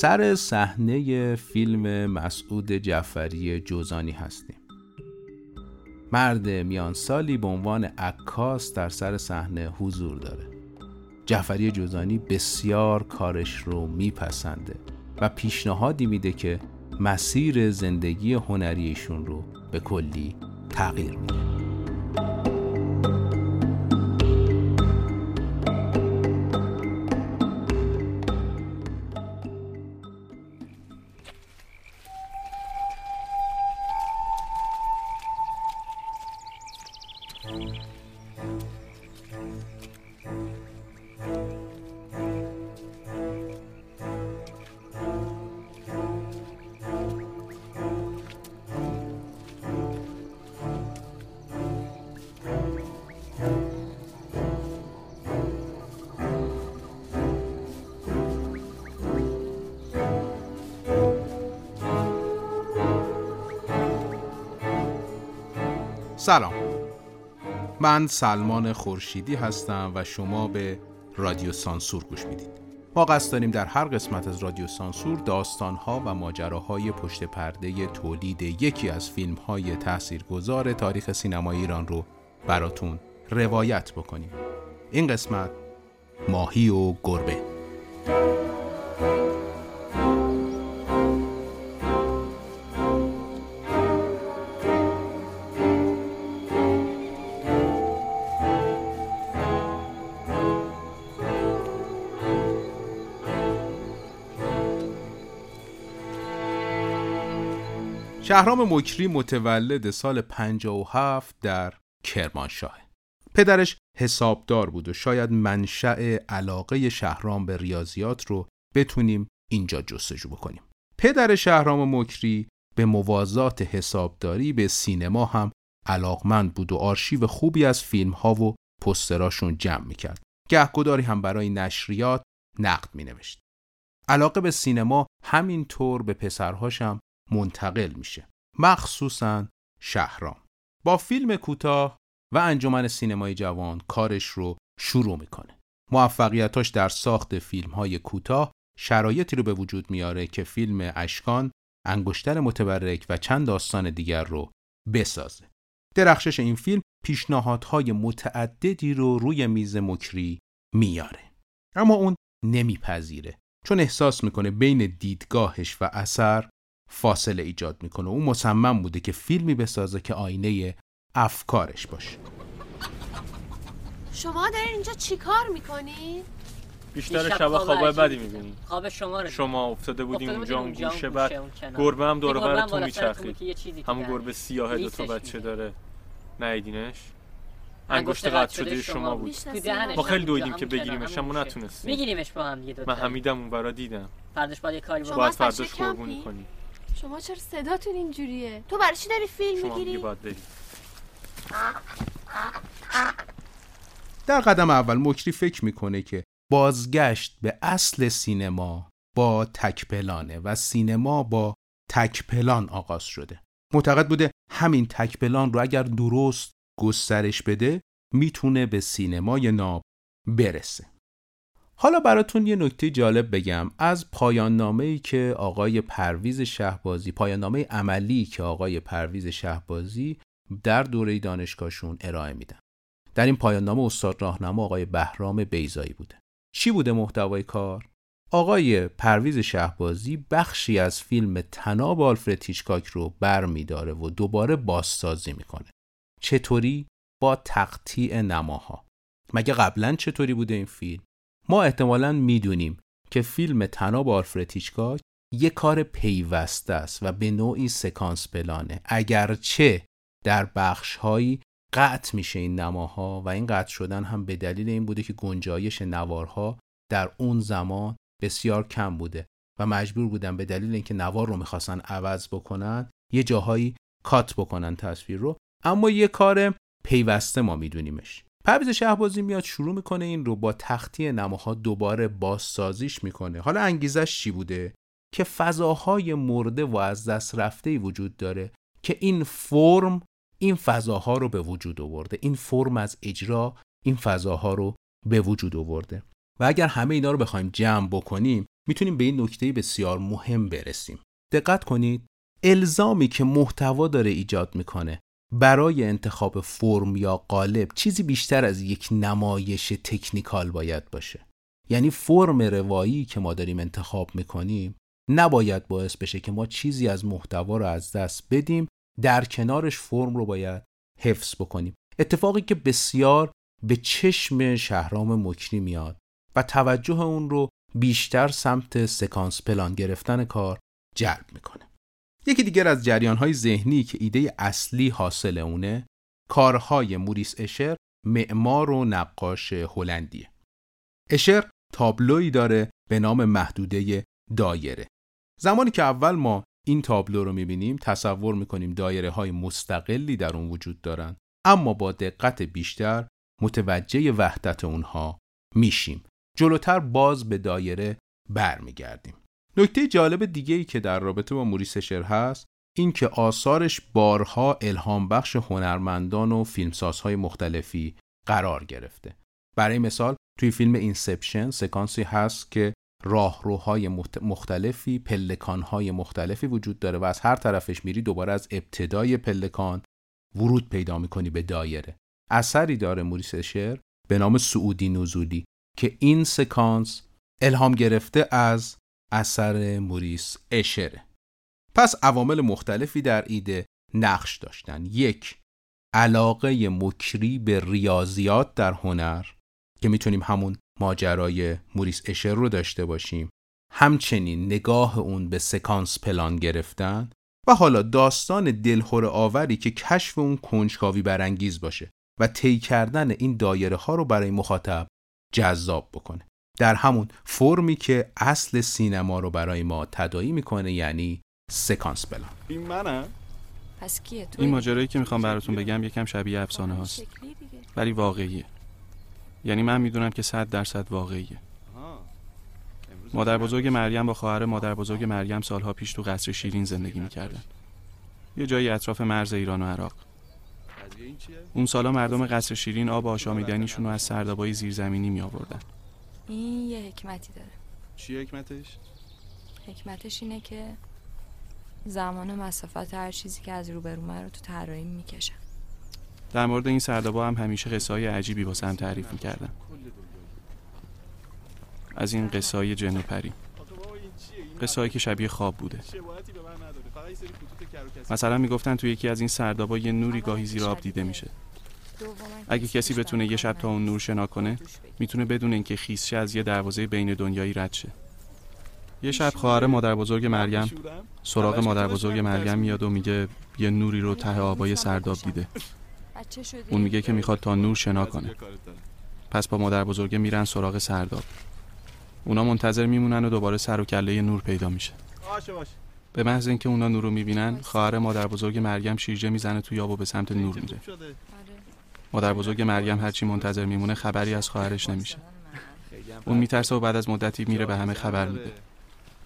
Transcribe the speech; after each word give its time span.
سر 0.00 0.34
صحنه 0.34 1.36
فیلم 1.36 2.06
مسعود 2.06 2.72
جعفری 2.72 3.60
جوزانی 3.60 4.10
هستیم. 4.10 4.56
مرد 6.12 6.48
میان 6.48 6.92
سالی 6.92 7.36
به 7.36 7.46
عنوان 7.46 7.84
عکاس 7.84 8.74
در 8.74 8.88
سر 8.88 9.18
صحنه 9.18 9.68
حضور 9.68 10.18
داره. 10.18 10.46
جعفری 11.26 11.70
جوزانی 11.70 12.18
بسیار 12.18 13.02
کارش 13.02 13.56
رو 13.56 13.86
میپسنده 13.86 14.74
و 15.20 15.28
پیشنهادی 15.28 16.06
میده 16.06 16.32
که 16.32 16.58
مسیر 17.00 17.70
زندگی 17.70 18.34
هنریشون 18.34 19.26
رو 19.26 19.44
به 19.72 19.80
کلی 19.80 20.36
تغییر 20.70 21.16
میده. 21.18 21.57
سلام. 66.18 66.52
من 67.80 68.06
سلمان 68.06 68.72
خورشیدی 68.72 69.34
هستم 69.34 69.92
و 69.94 70.04
شما 70.04 70.48
به 70.48 70.78
رادیو 71.16 71.52
سانسور 71.52 72.04
گوش 72.04 72.26
می‌دید. 72.26 72.50
ما 72.96 73.04
قصد 73.04 73.32
داریم 73.32 73.50
در 73.50 73.66
هر 73.66 73.84
قسمت 73.84 74.28
از 74.28 74.38
رادیو 74.38 74.66
سانسور 74.66 75.18
داستانها 75.18 76.02
و 76.04 76.14
ماجراهای 76.14 76.92
پشت 76.92 77.24
پرده 77.24 77.86
تولید 77.86 78.42
یکی 78.42 78.90
از 78.90 79.10
فیلمهای 79.10 79.76
تاثیرگذار 79.76 80.72
تاریخ 80.72 81.12
سینمای 81.12 81.56
ایران 81.56 81.86
رو 81.86 82.04
براتون 82.46 82.98
روایت 83.30 83.92
بکنیم. 83.92 84.30
این 84.90 85.06
قسمت 85.06 85.50
ماهی 86.28 86.68
و 86.68 86.94
گربه. 87.04 87.57
شهرام 108.28 108.74
مکری 108.74 109.06
متولد 109.06 109.90
سال 109.90 110.20
57 110.20 111.36
در 111.42 111.74
کرمانشاه. 112.04 112.78
پدرش 113.34 113.78
حسابدار 113.96 114.70
بود 114.70 114.88
و 114.88 114.92
شاید 114.92 115.32
منشأ 115.32 116.16
علاقه 116.28 116.88
شهرام 116.88 117.46
به 117.46 117.56
ریاضیات 117.56 118.26
رو 118.26 118.48
بتونیم 118.74 119.28
اینجا 119.50 119.82
جستجو 119.82 120.28
بکنیم. 120.28 120.62
پدر 120.98 121.34
شهرام 121.34 121.96
مکری 121.96 122.48
به 122.76 122.84
موازات 122.84 123.62
حسابداری 123.62 124.52
به 124.52 124.68
سینما 124.68 125.24
هم 125.24 125.52
علاقمند 125.86 126.54
بود 126.54 126.72
و 126.72 126.76
آرشیو 126.76 127.26
خوبی 127.26 127.64
از 127.64 127.82
فیلم 127.82 128.12
ها 128.12 128.34
و 128.34 128.54
پستراشون 128.82 129.58
جمع 129.58 129.84
می‌کرد. 129.84 130.22
گهگداری 130.48 131.02
هم 131.02 131.22
برای 131.22 131.50
نشریات 131.50 132.22
نقد 132.58 132.88
مینوشت. 132.94 133.38
علاقه 134.08 134.40
به 134.40 134.50
سینما 134.50 135.06
همینطور 135.24 136.02
به 136.02 136.14
پسرهاشم 136.14 137.00
منتقل 137.30 137.92
میشه. 137.92 138.28
مخصوصا 138.58 139.48
شهرام. 139.80 140.40
با 140.84 140.96
فیلم 140.96 141.36
کوتاه 141.36 141.96
و 142.34 142.38
انجمن 142.38 142.88
سینمای 142.88 143.34
جوان 143.34 143.80
کارش 143.88 144.24
رو 144.24 144.58
شروع 144.80 145.18
می‌کنه. 145.18 145.58
موفقیتاش 145.92 146.68
در 146.68 146.88
ساخت 146.88 147.38
فیلم 147.38 147.70
های 147.70 147.98
کوتاه 147.98 148.52
شرایطی 148.78 149.36
رو 149.36 149.42
به 149.42 149.54
وجود 149.54 149.90
میاره 149.90 150.26
که 150.26 150.44
فیلم 150.44 150.92
اشکان 150.96 151.50
انگشتر 151.86 152.40
متبرک 152.40 153.06
و 153.08 153.16
چند 153.16 153.46
داستان 153.46 153.90
دیگر 153.90 154.24
رو 154.24 154.50
بسازه. 154.94 155.48
درخشش 155.94 156.40
این 156.40 156.54
فیلم 156.54 156.82
پیشنهادهای 157.04 157.92
متعددی 157.92 158.94
رو 158.94 159.18
روی 159.18 159.46
میز 159.46 159.76
مکری 159.76 160.38
میاره. 160.74 161.32
اما 161.76 161.94
اون 161.94 162.14
نمیپذیره 162.44 163.38
چون 163.66 163.80
احساس 163.80 164.24
می‌کنه 164.24 164.50
بین 164.50 164.96
دیدگاهش 165.00 165.82
و 165.82 165.90
اثر 165.92 166.50
فاصله 166.88 167.42
ایجاد 167.42 167.82
می‌کنه. 167.82 168.08
او 168.08 168.20
مصمم 168.24 168.82
بوده 168.82 169.00
که 169.00 169.12
فیلمی 169.12 169.54
بسازه 169.54 170.00
که 170.00 170.14
آینه 170.14 170.74
افکارش 171.14 171.86
باشه. 171.86 172.18
شما 174.12 174.50
دارین 174.50 174.68
اینجا 174.68 174.92
چی 174.92 175.16
کار 175.16 175.48
می‌کنید؟ 175.48 176.24
بیشتر 176.94 177.36
شب 177.38 177.58
خواب 177.58 178.00
بدی 178.00 178.16
می‌بینی. 178.16 178.54
خواب 178.66 178.88
شما 178.88 179.20
رو 179.22 179.30
شما 179.30 179.66
افتاده 179.66 180.04
بودیم 180.04 180.30
اونجا 180.30 180.58
اون 180.58 180.72
گوشه 180.72 181.10
بعد 181.10 181.32
گربه 181.78 182.04
هم 182.04 182.20
دور 182.20 182.40
بر 182.40 182.66
تو 182.66 182.80
میچرخید 182.80 183.58
همون 183.88 184.08
گربه 184.08 184.32
سیاه 184.32 184.78
دو 184.78 184.90
تا 184.90 185.06
بچه 185.06 185.38
داره. 185.38 185.72
نیدینش 186.40 186.96
انگشت 187.90 188.26
قطع 188.26 188.54
شده 188.54 188.82
شما 188.82 189.16
بود. 189.16 189.34
ما 189.96 190.02
خیلی 190.02 190.24
دویدیم 190.24 190.52
که 190.52 190.66
بگیریمش 190.66 191.18
اما 191.18 191.40
نتونستیم. 191.40 191.90
میگیریمش 191.90 192.32
با 192.32 192.44
هم 192.44 192.60
دیگه 192.60 192.84
من 192.86 192.94
حمیدم 192.94 193.38
اون 193.38 193.50
برا 193.50 193.70
دیدم. 193.70 194.08
فرداش 194.34 194.60
باید 194.60 194.84
کاری 194.84 195.02
باید 195.02 195.32
فرداش 195.32 195.74
قربونی 195.74 196.22
کنی. 196.22 196.44
شما 197.00 197.20
چرا 197.20 197.36
صداتون 197.36 197.94
اینجوریه؟ 197.94 198.64
تو 198.68 198.78
برای 198.78 198.96
چی 198.96 199.08
داری 199.08 199.26
فیلم 199.26 199.68
می‌گیری؟ 199.68 200.04
در 204.26 204.40
قدم 204.40 204.70
اول 204.70 204.96
مکری 204.96 205.32
فکر 205.32 205.64
می‌کنه 205.64 206.02
که 206.02 206.24
بازگشت 206.52 207.38
به 207.42 207.58
اصل 207.62 208.08
سینما 208.08 208.90
با 209.16 209.44
تکپلانه 209.44 210.38
و 210.38 210.54
سینما 210.54 211.22
با 211.22 211.54
تکپلان 211.90 212.68
آغاز 212.68 213.02
شده. 213.02 213.40
معتقد 213.74 214.08
بوده 214.08 214.30
همین 214.50 214.86
تکپلان 214.86 215.52
رو 215.52 215.62
اگر 215.62 215.82
درست 215.82 216.52
گسترش 216.80 217.42
بده 217.42 217.80
می‌تونه 218.14 218.66
به 218.66 218.80
سینمای 218.80 219.52
ناب 219.52 219.82
برسه. 220.26 220.86
حالا 221.80 222.00
براتون 222.00 222.46
یه 222.46 222.56
نکته 222.56 222.90
جالب 222.90 223.36
بگم. 223.36 223.70
از 223.78 224.10
پایان 224.10 224.56
نامه 224.56 224.84
ای 224.84 224.98
که 224.98 225.34
آقای 225.38 225.80
پرویز 225.80 226.40
شهبازی 226.40 227.12
پایان 227.12 227.40
نامه 227.40 227.64
عملی 227.64 228.24
که 228.24 228.42
آقای 228.42 228.80
پرویز 228.80 229.26
شهبازی 229.26 230.18
در 230.62 230.82
دوره 230.82 231.18
دانشگاهشون 231.18 231.98
ارائه 232.00 232.32
میدن. 232.32 232.58
در 233.14 233.26
این 233.26 233.36
پایان 233.36 233.64
نامه 233.64 233.82
استاد 233.82 234.22
راهنما 234.22 234.64
آقای 234.64 234.84
بهرام 234.84 235.44
بیزایی 235.44 235.92
بوده. 235.92 236.18
چی 236.54 236.70
بوده 236.70 236.92
محتوای 236.92 237.42
کار؟ 237.42 237.88
آقای 238.30 238.88
پرویز 238.88 239.38
شهبازی 239.38 240.16
بخشی 240.30 240.78
از 240.78 241.02
فیلم 241.02 241.40
تناب 241.40 242.00
آلفرد 242.00 242.44
هیچکاک 242.44 242.86
رو 242.86 243.14
بر 243.20 243.46
میداره 243.46 243.92
و 243.92 244.10
دوباره 244.10 244.56
بازسازی 244.56 245.32
می‌کنه. 245.32 245.70
چطوری؟ 246.20 246.86
با 247.22 247.36
تقطیع 247.36 248.22
نماها. 248.22 248.84
مگه 249.34 249.54
قبلا 249.54 249.96
چطوری 249.96 250.34
بوده 250.34 250.54
این 250.54 250.64
فیلم؟ 250.64 251.02
ما 251.50 251.62
احتمالا 251.62 252.12
می‌دونیم 252.12 252.78
که 253.10 253.22
فیلم 253.22 253.66
تناب 253.66 254.08
آلفرد 254.08 254.52
یه 255.34 255.50
کار 255.50 255.82
پیوسته 255.82 256.74
است 256.74 257.02
و 257.02 257.12
به 257.12 257.30
نوعی 257.30 257.68
سکانس 257.68 258.28
پلانه. 258.28 258.80
اگرچه 258.84 259.84
در 260.24 260.44
بخشهایی 260.44 261.40
قطع 261.72 262.16
میشه 262.16 262.38
این 262.38 262.60
نماها 262.60 263.22
و 263.24 263.28
این 263.28 263.46
قطع 263.46 263.68
شدن 263.68 264.04
هم 264.04 264.24
به 264.24 264.36
دلیل 264.36 264.68
این 264.68 264.86
بوده 264.86 265.02
که 265.02 265.12
گنجایش 265.12 265.82
نوارها 265.82 266.58
در 266.90 267.10
اون 267.16 267.40
زمان 267.40 267.96
بسیار 268.22 268.68
کم 268.68 268.98
بوده 268.98 269.26
و 269.58 269.66
مجبور 269.66 270.08
بودن 270.08 270.36
به 270.36 270.44
دلیل 270.44 270.74
اینکه 270.74 270.94
نوار 270.94 271.28
رو 271.28 271.36
می‌خواستن 271.36 271.80
عوض 271.80 272.28
بکنن 272.28 272.90
یه 273.12 273.22
جاهایی 273.22 273.74
کات 274.04 274.34
بکنن 274.34 274.76
تصویر 274.76 275.18
رو. 275.18 275.36
اما 275.64 275.90
یه 275.90 276.08
کار 276.08 276.54
پیوسته 276.84 277.40
ما 277.40 277.56
میدونیمش. 277.56 278.24
پرویز 278.48 278.68
شهبازی 278.68 279.22
میاد 279.22 279.44
شروع 279.44 279.74
می‌کنه 279.74 280.04
این 280.04 280.24
رو 280.24 280.36
با 280.36 280.52
تختی 280.52 281.12
نماها 281.12 281.54
دوباره 281.54 282.08
بازسازیش 282.08 283.04
می‌کنه. 283.04 283.40
حالا 283.40 283.60
انگیزش 283.60 284.18
چی 284.18 284.30
بوده؟ 284.30 284.74
که 285.14 285.24
فضاهای 285.24 286.14
مرده 286.14 286.64
و 286.64 286.76
از 286.76 287.08
دست 287.08 287.34
رفته 287.34 287.78
وجود 287.78 288.16
داره 288.16 288.50
که 288.82 288.96
این 289.00 289.24
فرم 289.24 290.02
این 290.38 290.54
فضاها 290.54 291.18
رو 291.18 291.28
به 291.28 291.40
وجود 291.40 291.80
آورده. 291.80 292.18
این 292.20 292.34
فرم 292.34 292.76
از 292.76 292.96
اجرا 293.02 293.56
این 293.84 293.96
فضاها 293.96 294.54
رو 294.54 294.74
به 295.06 295.20
وجود 295.20 295.56
آورده. 295.56 296.02
و 296.40 296.44
اگر 296.44 296.66
همه 296.66 296.94
اینا 296.94 297.10
رو 297.10 297.18
بخوایم 297.18 297.50
جمع 297.52 297.88
بکنیم 297.88 298.46
می‌تونیم 298.68 298.96
به 298.96 299.04
این 299.04 299.20
نکته 299.20 299.52
بسیار 299.52 299.98
مهم 299.98 300.48
برسیم. 300.48 300.98
دقت 301.32 301.64
کنید 301.64 302.06
الزامی 302.42 303.08
که 303.08 303.24
محتوا 303.24 303.88
داره 303.88 304.10
ایجاد 304.10 304.54
می‌کنه 304.54 305.00
برای 305.32 305.84
انتخاب 305.84 306.40
فرم 306.40 306.96
یا 306.96 307.16
قالب 307.16 307.68
چیزی 307.74 308.02
بیشتر 308.02 308.44
از 308.44 308.60
یک 308.60 308.88
نمایش 308.90 309.68
تکنیکال 309.68 310.50
باید 310.50 310.90
باشه. 310.90 311.26
یعنی 311.70 311.90
فرم 311.90 312.42
روایی 312.42 313.04
که 313.04 313.20
ما 313.20 313.34
داریم 313.34 313.58
انتخاب 313.58 314.10
می‌کنیم 314.14 314.74
نباید 315.10 315.68
باعث 315.68 315.96
بشه 315.96 316.20
که 316.20 316.32
ما 316.32 316.46
چیزی 316.46 316.88
از 316.88 317.04
محتوا 317.04 317.56
رو 317.56 317.66
از 317.66 317.92
دست 317.92 318.26
بدیم 318.30 318.68
در 319.00 319.24
کنارش 319.24 319.78
فرم 319.78 320.16
رو 320.16 320.26
باید 320.26 320.62
حفظ 321.00 321.34
بکنیم. 321.34 321.74
اتفاقی 321.98 322.40
که 322.40 322.54
بسیار 322.54 323.32
به 323.62 323.76
چشم 323.76 324.56
شهرام 324.56 325.28
مکری 325.28 325.60
میاد 325.60 325.96
و 326.36 326.42
توجه 326.42 327.00
اون 327.00 327.30
رو 327.30 327.48
بیشتر 327.74 328.28
سمت 328.28 328.86
سکانس 328.86 329.42
پلان 329.42 329.74
گرفتن 329.74 330.24
کار 330.24 330.58
جلب 330.96 331.26
می‌کنه. 331.32 331.67
یکی 332.28 332.42
دیگر 332.42 332.68
از 332.68 332.84
جریانهای 332.84 333.32
ذهنی 333.32 333.82
که 333.82 333.98
ایده 334.00 334.34
اصلی 334.38 334.88
حاصل 334.88 335.38
اونه 335.38 335.86
کارهای 336.28 336.96
موریس 336.96 337.34
اشر 337.38 337.76
معمار 338.06 338.70
و 338.70 338.84
نقاش 338.84 339.52
هلندیه. 339.52 340.30
اشر 341.10 341.50
تابلویی 341.72 342.30
داره 342.30 342.70
به 342.90 343.00
نام 343.00 343.24
محدوده 343.24 344.04
دایره. 344.36 344.86
زمانی 345.40 345.70
که 345.70 345.82
اول 345.82 346.10
ما 346.10 346.44
این 346.66 346.82
تابلو 346.82 347.24
رو 347.24 347.32
می‌بینیم 347.32 347.76
تصور 347.76 348.34
می‌کنیم 348.34 348.74
دایره 348.74 349.10
های 349.10 349.30
مستقلی 349.30 350.16
در 350.16 350.36
اون 350.36 350.50
وجود 350.50 350.80
دارن 350.80 351.16
اما 351.46 351.74
با 351.74 351.92
دقت 351.92 352.42
بیشتر 352.42 353.08
متوجه 353.42 354.12
وحدت 354.12 354.64
اونها 354.64 355.18
میشیم. 355.54 356.04
جلوتر 356.36 356.80
باز 356.80 357.28
به 357.28 357.38
دایره 357.38 357.98
برمیگردیم. 358.30 359.14
نکته 359.58 359.88
جالب 359.88 360.24
دیگه 360.24 360.54
ای 360.54 360.64
که 360.64 360.80
در 360.80 361.00
رابطه 361.00 361.34
با 361.34 361.44
موریس 361.44 361.78
شر 361.78 362.02
هست 362.02 362.46
این 362.76 362.92
که 362.92 363.08
آثارش 363.08 363.80
بارها 363.80 364.58
الهام 364.60 365.08
بخش 365.08 365.36
هنرمندان 365.36 366.32
و 366.32 366.44
فیلمسازهای 366.44 367.16
مختلفی 367.16 367.96
قرار 368.26 368.64
گرفته. 368.64 369.16
برای 369.56 369.78
مثال 369.78 370.16
توی 370.38 370.50
فیلم 370.50 370.74
Inception 370.74 371.50
سکانسی 371.50 372.02
هست 372.02 372.50
که 372.50 372.74
راهروهای 373.04 373.88
مختلفی 374.22 374.98
پلکانهای 374.98 375.90
مختلفی 375.90 376.46
وجود 376.46 376.78
داره 376.78 376.98
و 376.98 377.04
از 377.04 377.20
هر 377.20 377.36
طرفش 377.36 377.84
میری 377.84 378.02
دوباره 378.02 378.32
از 378.32 378.48
ابتدای 378.50 379.16
پلکان 379.16 379.82
ورود 380.36 380.68
پیدا 380.68 380.98
می‌کنی 380.98 381.30
به 381.30 381.42
دایره. 381.42 381.96
اثری 382.30 382.76
داره 382.76 383.02
موریس 383.02 383.34
اشر 383.34 383.78
به 384.08 384.18
نام 384.18 384.38
صعودی 384.38 384.88
نزولی 384.88 385.44
که 385.78 385.96
این 385.98 386.24
سکانس 386.24 387.02
الهام 387.42 387.72
گرفته 387.72 388.28
از 388.30 388.76
اثر 389.12 389.78
موریس 389.78 390.36
اشره 390.50 391.04
پس 391.74 391.94
عوامل 392.02 392.40
مختلفی 392.40 393.02
در 393.02 393.24
ایده 393.26 393.66
نقش 393.94 394.36
داشتن. 394.36 394.86
یک 394.86 395.38
علاقه 395.94 396.68
مکری 396.68 397.38
به 397.38 397.60
ریاضیات 397.60 398.54
در 398.54 398.72
هنر 398.72 399.26
که 399.80 399.88
می‌تونیم 399.88 400.22
همون 400.22 400.56
ماجرای 400.80 401.56
موریس 401.74 402.02
اشر 402.06 402.34
رو 402.34 402.48
داشته 402.48 402.84
باشیم. 402.84 403.30
همچنین 403.72 404.46
نگاه 404.46 404.98
اون 404.98 405.28
به 405.28 405.38
سکانس 405.38 405.98
پلان 405.98 406.36
گرفتن 406.36 407.10
و 407.48 407.54
حالا 407.54 407.82
داستان 407.82 408.50
دلخور 408.50 409.06
آوری 409.06 409.56
که 409.56 409.70
کشف 409.70 410.18
اون 410.18 410.36
کنجکاوی 410.36 411.02
برانگیز 411.02 411.60
باشه 411.60 411.90
و 412.20 412.26
طی 412.26 412.58
کردن 412.58 413.10
این 413.10 413.36
دایره 413.36 413.76
ها 413.76 413.94
رو 413.94 414.04
برای 414.04 414.30
مخاطب 414.30 414.88
جذاب 415.34 415.88
بکنه. 415.92 416.26
در 416.58 416.74
همون 416.74 417.08
فرمی 417.24 417.76
که 417.76 418.10
اصل 418.16 418.60
سینما 418.60 419.20
رو 419.20 419.30
برای 419.30 419.62
ما 419.62 419.86
تدایی 419.92 420.32
می‌کنه 420.32 420.72
یعنی 420.72 421.20
سکانس 421.50 422.06
پلان. 422.06 422.30
این 422.48 422.60
منم 422.60 423.04
پس 423.80 424.02
کیه 424.02 424.28
این 424.38 424.50
ماجرایی 424.50 424.86
که 424.86 424.98
می‌خوام 424.98 425.22
براتون 425.22 425.54
بگم 425.54 425.84
یکم 425.84 426.04
شبیه 426.04 426.40
افسانه 426.40 426.74
هاست. 426.74 427.02
ولی 427.76 427.92
واقعیه. 427.92 428.44
یعنی 429.44 429.62
من 429.62 429.80
می‌دونم 429.80 430.10
که 430.10 430.22
صد 430.22 430.48
درصد 430.48 430.86
واقعیه. 430.90 431.38
مادر 433.14 433.38
بزرگ 433.38 433.68
مریم 433.68 434.06
با 434.06 434.14
خواهر 434.14 434.44
مادر 434.44 434.74
بزرگ 434.74 435.04
مریم 435.04 435.40
سالها 435.40 435.72
پیش 435.72 435.92
تو 435.92 436.02
قصر 436.02 436.32
شیرین 436.32 436.64
زندگی 436.64 437.00
می‌کردن. 437.00 437.42
یه 438.36 438.46
جایی 438.46 438.68
اطراف 438.68 439.00
مرز 439.00 439.32
ایران 439.32 439.62
و 439.62 439.64
عراق. 439.64 439.92
اون 441.54 441.66
سالا 441.66 441.92
مردم 441.92 442.26
قصر 442.26 442.54
شیرین 442.54 442.88
آب 442.88 443.06
آشامیدنیشون 443.06 443.84
رو 443.84 443.90
از 443.90 444.02
سردابای 444.02 444.52
زیرزمینی 444.52 445.10
می 445.10 445.20
آوردن 445.20 445.58
این 446.28 446.68
یه 446.68 446.78
حکمتی 446.78 447.32
داره. 447.32 447.50
چی 447.96 448.20
حکمتش؟ 448.20 448.78
حکمتش 449.66 450.22
اینه 450.22 450.40
که 450.40 450.76
زمان 451.86 452.30
و 452.30 452.36
مسافت 452.36 452.94
هر 452.94 453.12
چیزی 453.12 453.42
که 453.42 453.52
از 453.52 453.70
روبرومه 453.70 454.22
رو 454.22 454.28
تو 454.28 454.40
طراحی 454.40 454.84
می‌کشن 454.84 455.34
در 456.32 456.46
مورد 456.46 456.66
این 456.66 456.78
سردابا 456.78 457.26
هم 457.26 457.34
همیشه 457.34 457.70
قصه 457.70 457.94
های 457.94 458.06
عجیبی 458.06 458.44
واسه 458.44 458.66
هم 458.66 458.76
تعریف 458.76 459.12
می‌کردن. 459.12 459.48
از 461.96 462.12
این 462.12 462.28
قصه 462.28 462.58
های 462.58 462.74
جن 462.74 462.96
و 462.96 463.02
پری. 463.02 463.32
قصه 464.60 464.88
که 464.88 464.98
شبیه 464.98 465.28
خواب 465.28 465.56
بوده. 465.56 465.80
مثلا 468.10 468.38
می‌گفتن 468.38 468.76
تو 468.76 468.86
یکی 468.86 469.08
از 469.08 469.20
این 469.20 469.28
سردابا 469.28 469.78
یه 469.78 469.92
نوری 469.92 470.20
گاهی 470.20 470.46
زیر 470.46 470.64
آب 470.64 470.80
دیده 470.80 471.02
میشه. 471.02 471.30
اگه 472.48 472.68
کسی 472.68 472.94
بتونه 472.94 473.30
یه 473.30 473.36
شب 473.36 473.52
تا 473.52 473.68
اون 473.68 473.84
نور 473.84 473.98
شنا 473.98 474.26
کنه 474.26 474.58
می‌تونه 474.98 475.24
بدون 475.24 475.52
اینکه 475.52 475.76
خیسشه 475.76 476.16
از 476.16 476.34
یه 476.34 476.42
دروازه 476.42 476.86
بین 476.86 477.14
دنیایی 477.14 477.52
رد 477.52 477.72
شه. 477.72 477.88
یه 479.02 479.12
شب 479.12 479.32
خواهر 479.36 479.66
مادر 479.66 479.94
بزرگ 479.94 480.26
مریم 480.26 480.70
سراغ 481.22 481.58
مادر 481.58 481.88
بزرگ 481.88 482.18
مریم 482.18 482.58
میاد 482.58 482.82
و 482.82 482.90
میگه 482.90 483.28
یه 483.58 483.70
نوری 483.70 484.00
رو 484.00 484.14
ته 484.14 484.38
آبای 484.40 484.76
سرداب 484.76 485.16
دیده. 485.24 485.48
اون 486.68 486.80
میگه 486.80 487.02
که 487.02 487.12
می‌خواد 487.12 487.40
تا 487.40 487.54
نور 487.54 487.76
شنا 487.76 488.06
کنه. 488.06 488.30
پس 489.30 489.48
با 489.48 489.58
مادر 489.58 489.84
بزرگ 489.84 490.16
میرن 490.16 490.44
سراغ 490.44 490.78
سرداب. 490.78 491.22
اونا 492.24 492.44
منتظر 492.44 492.86
میمونن 492.86 493.24
و 493.24 493.30
دوباره 493.30 493.56
سر 493.56 493.80
و 493.80 493.84
کله 493.84 494.22
نور 494.22 494.40
پیدا 494.40 494.68
میشه. 494.68 494.92
به 496.12 496.22
محض 496.22 496.48
اینکه 496.48 496.68
اونا 496.68 496.88
نور 496.88 497.02
رو 497.02 497.10
می‌بینن 497.10 497.58
خواهر 497.62 497.98
مادر 497.98 498.26
بزرگ 498.26 498.58
مریم 498.58 498.96
شیرجه 498.96 499.30
می‌زنه 499.30 499.60
توی 499.60 499.80
آب 499.80 499.90
و 499.90 499.96
به 499.96 500.04
سمت 500.04 500.32
نور 500.32 500.58
میره. 500.60 500.80
مادر 502.12 502.34
بزرگ 502.34 502.62
مریم 502.62 502.98
هرچی 502.98 503.26
منتظر 503.26 503.64
میمونه 503.64 503.94
خبری 503.94 504.34
از 504.34 504.48
خواهرش 504.48 504.90
نمیشه 504.90 505.18
اون 506.26 506.38
میترسه 506.38 506.74
و 506.74 506.80
بعد 506.80 506.96
از 506.96 507.08
مدتی 507.08 507.44
میره 507.44 507.66
به 507.66 507.76
همه 507.76 507.94
خبر 507.94 508.28
میده 508.28 508.52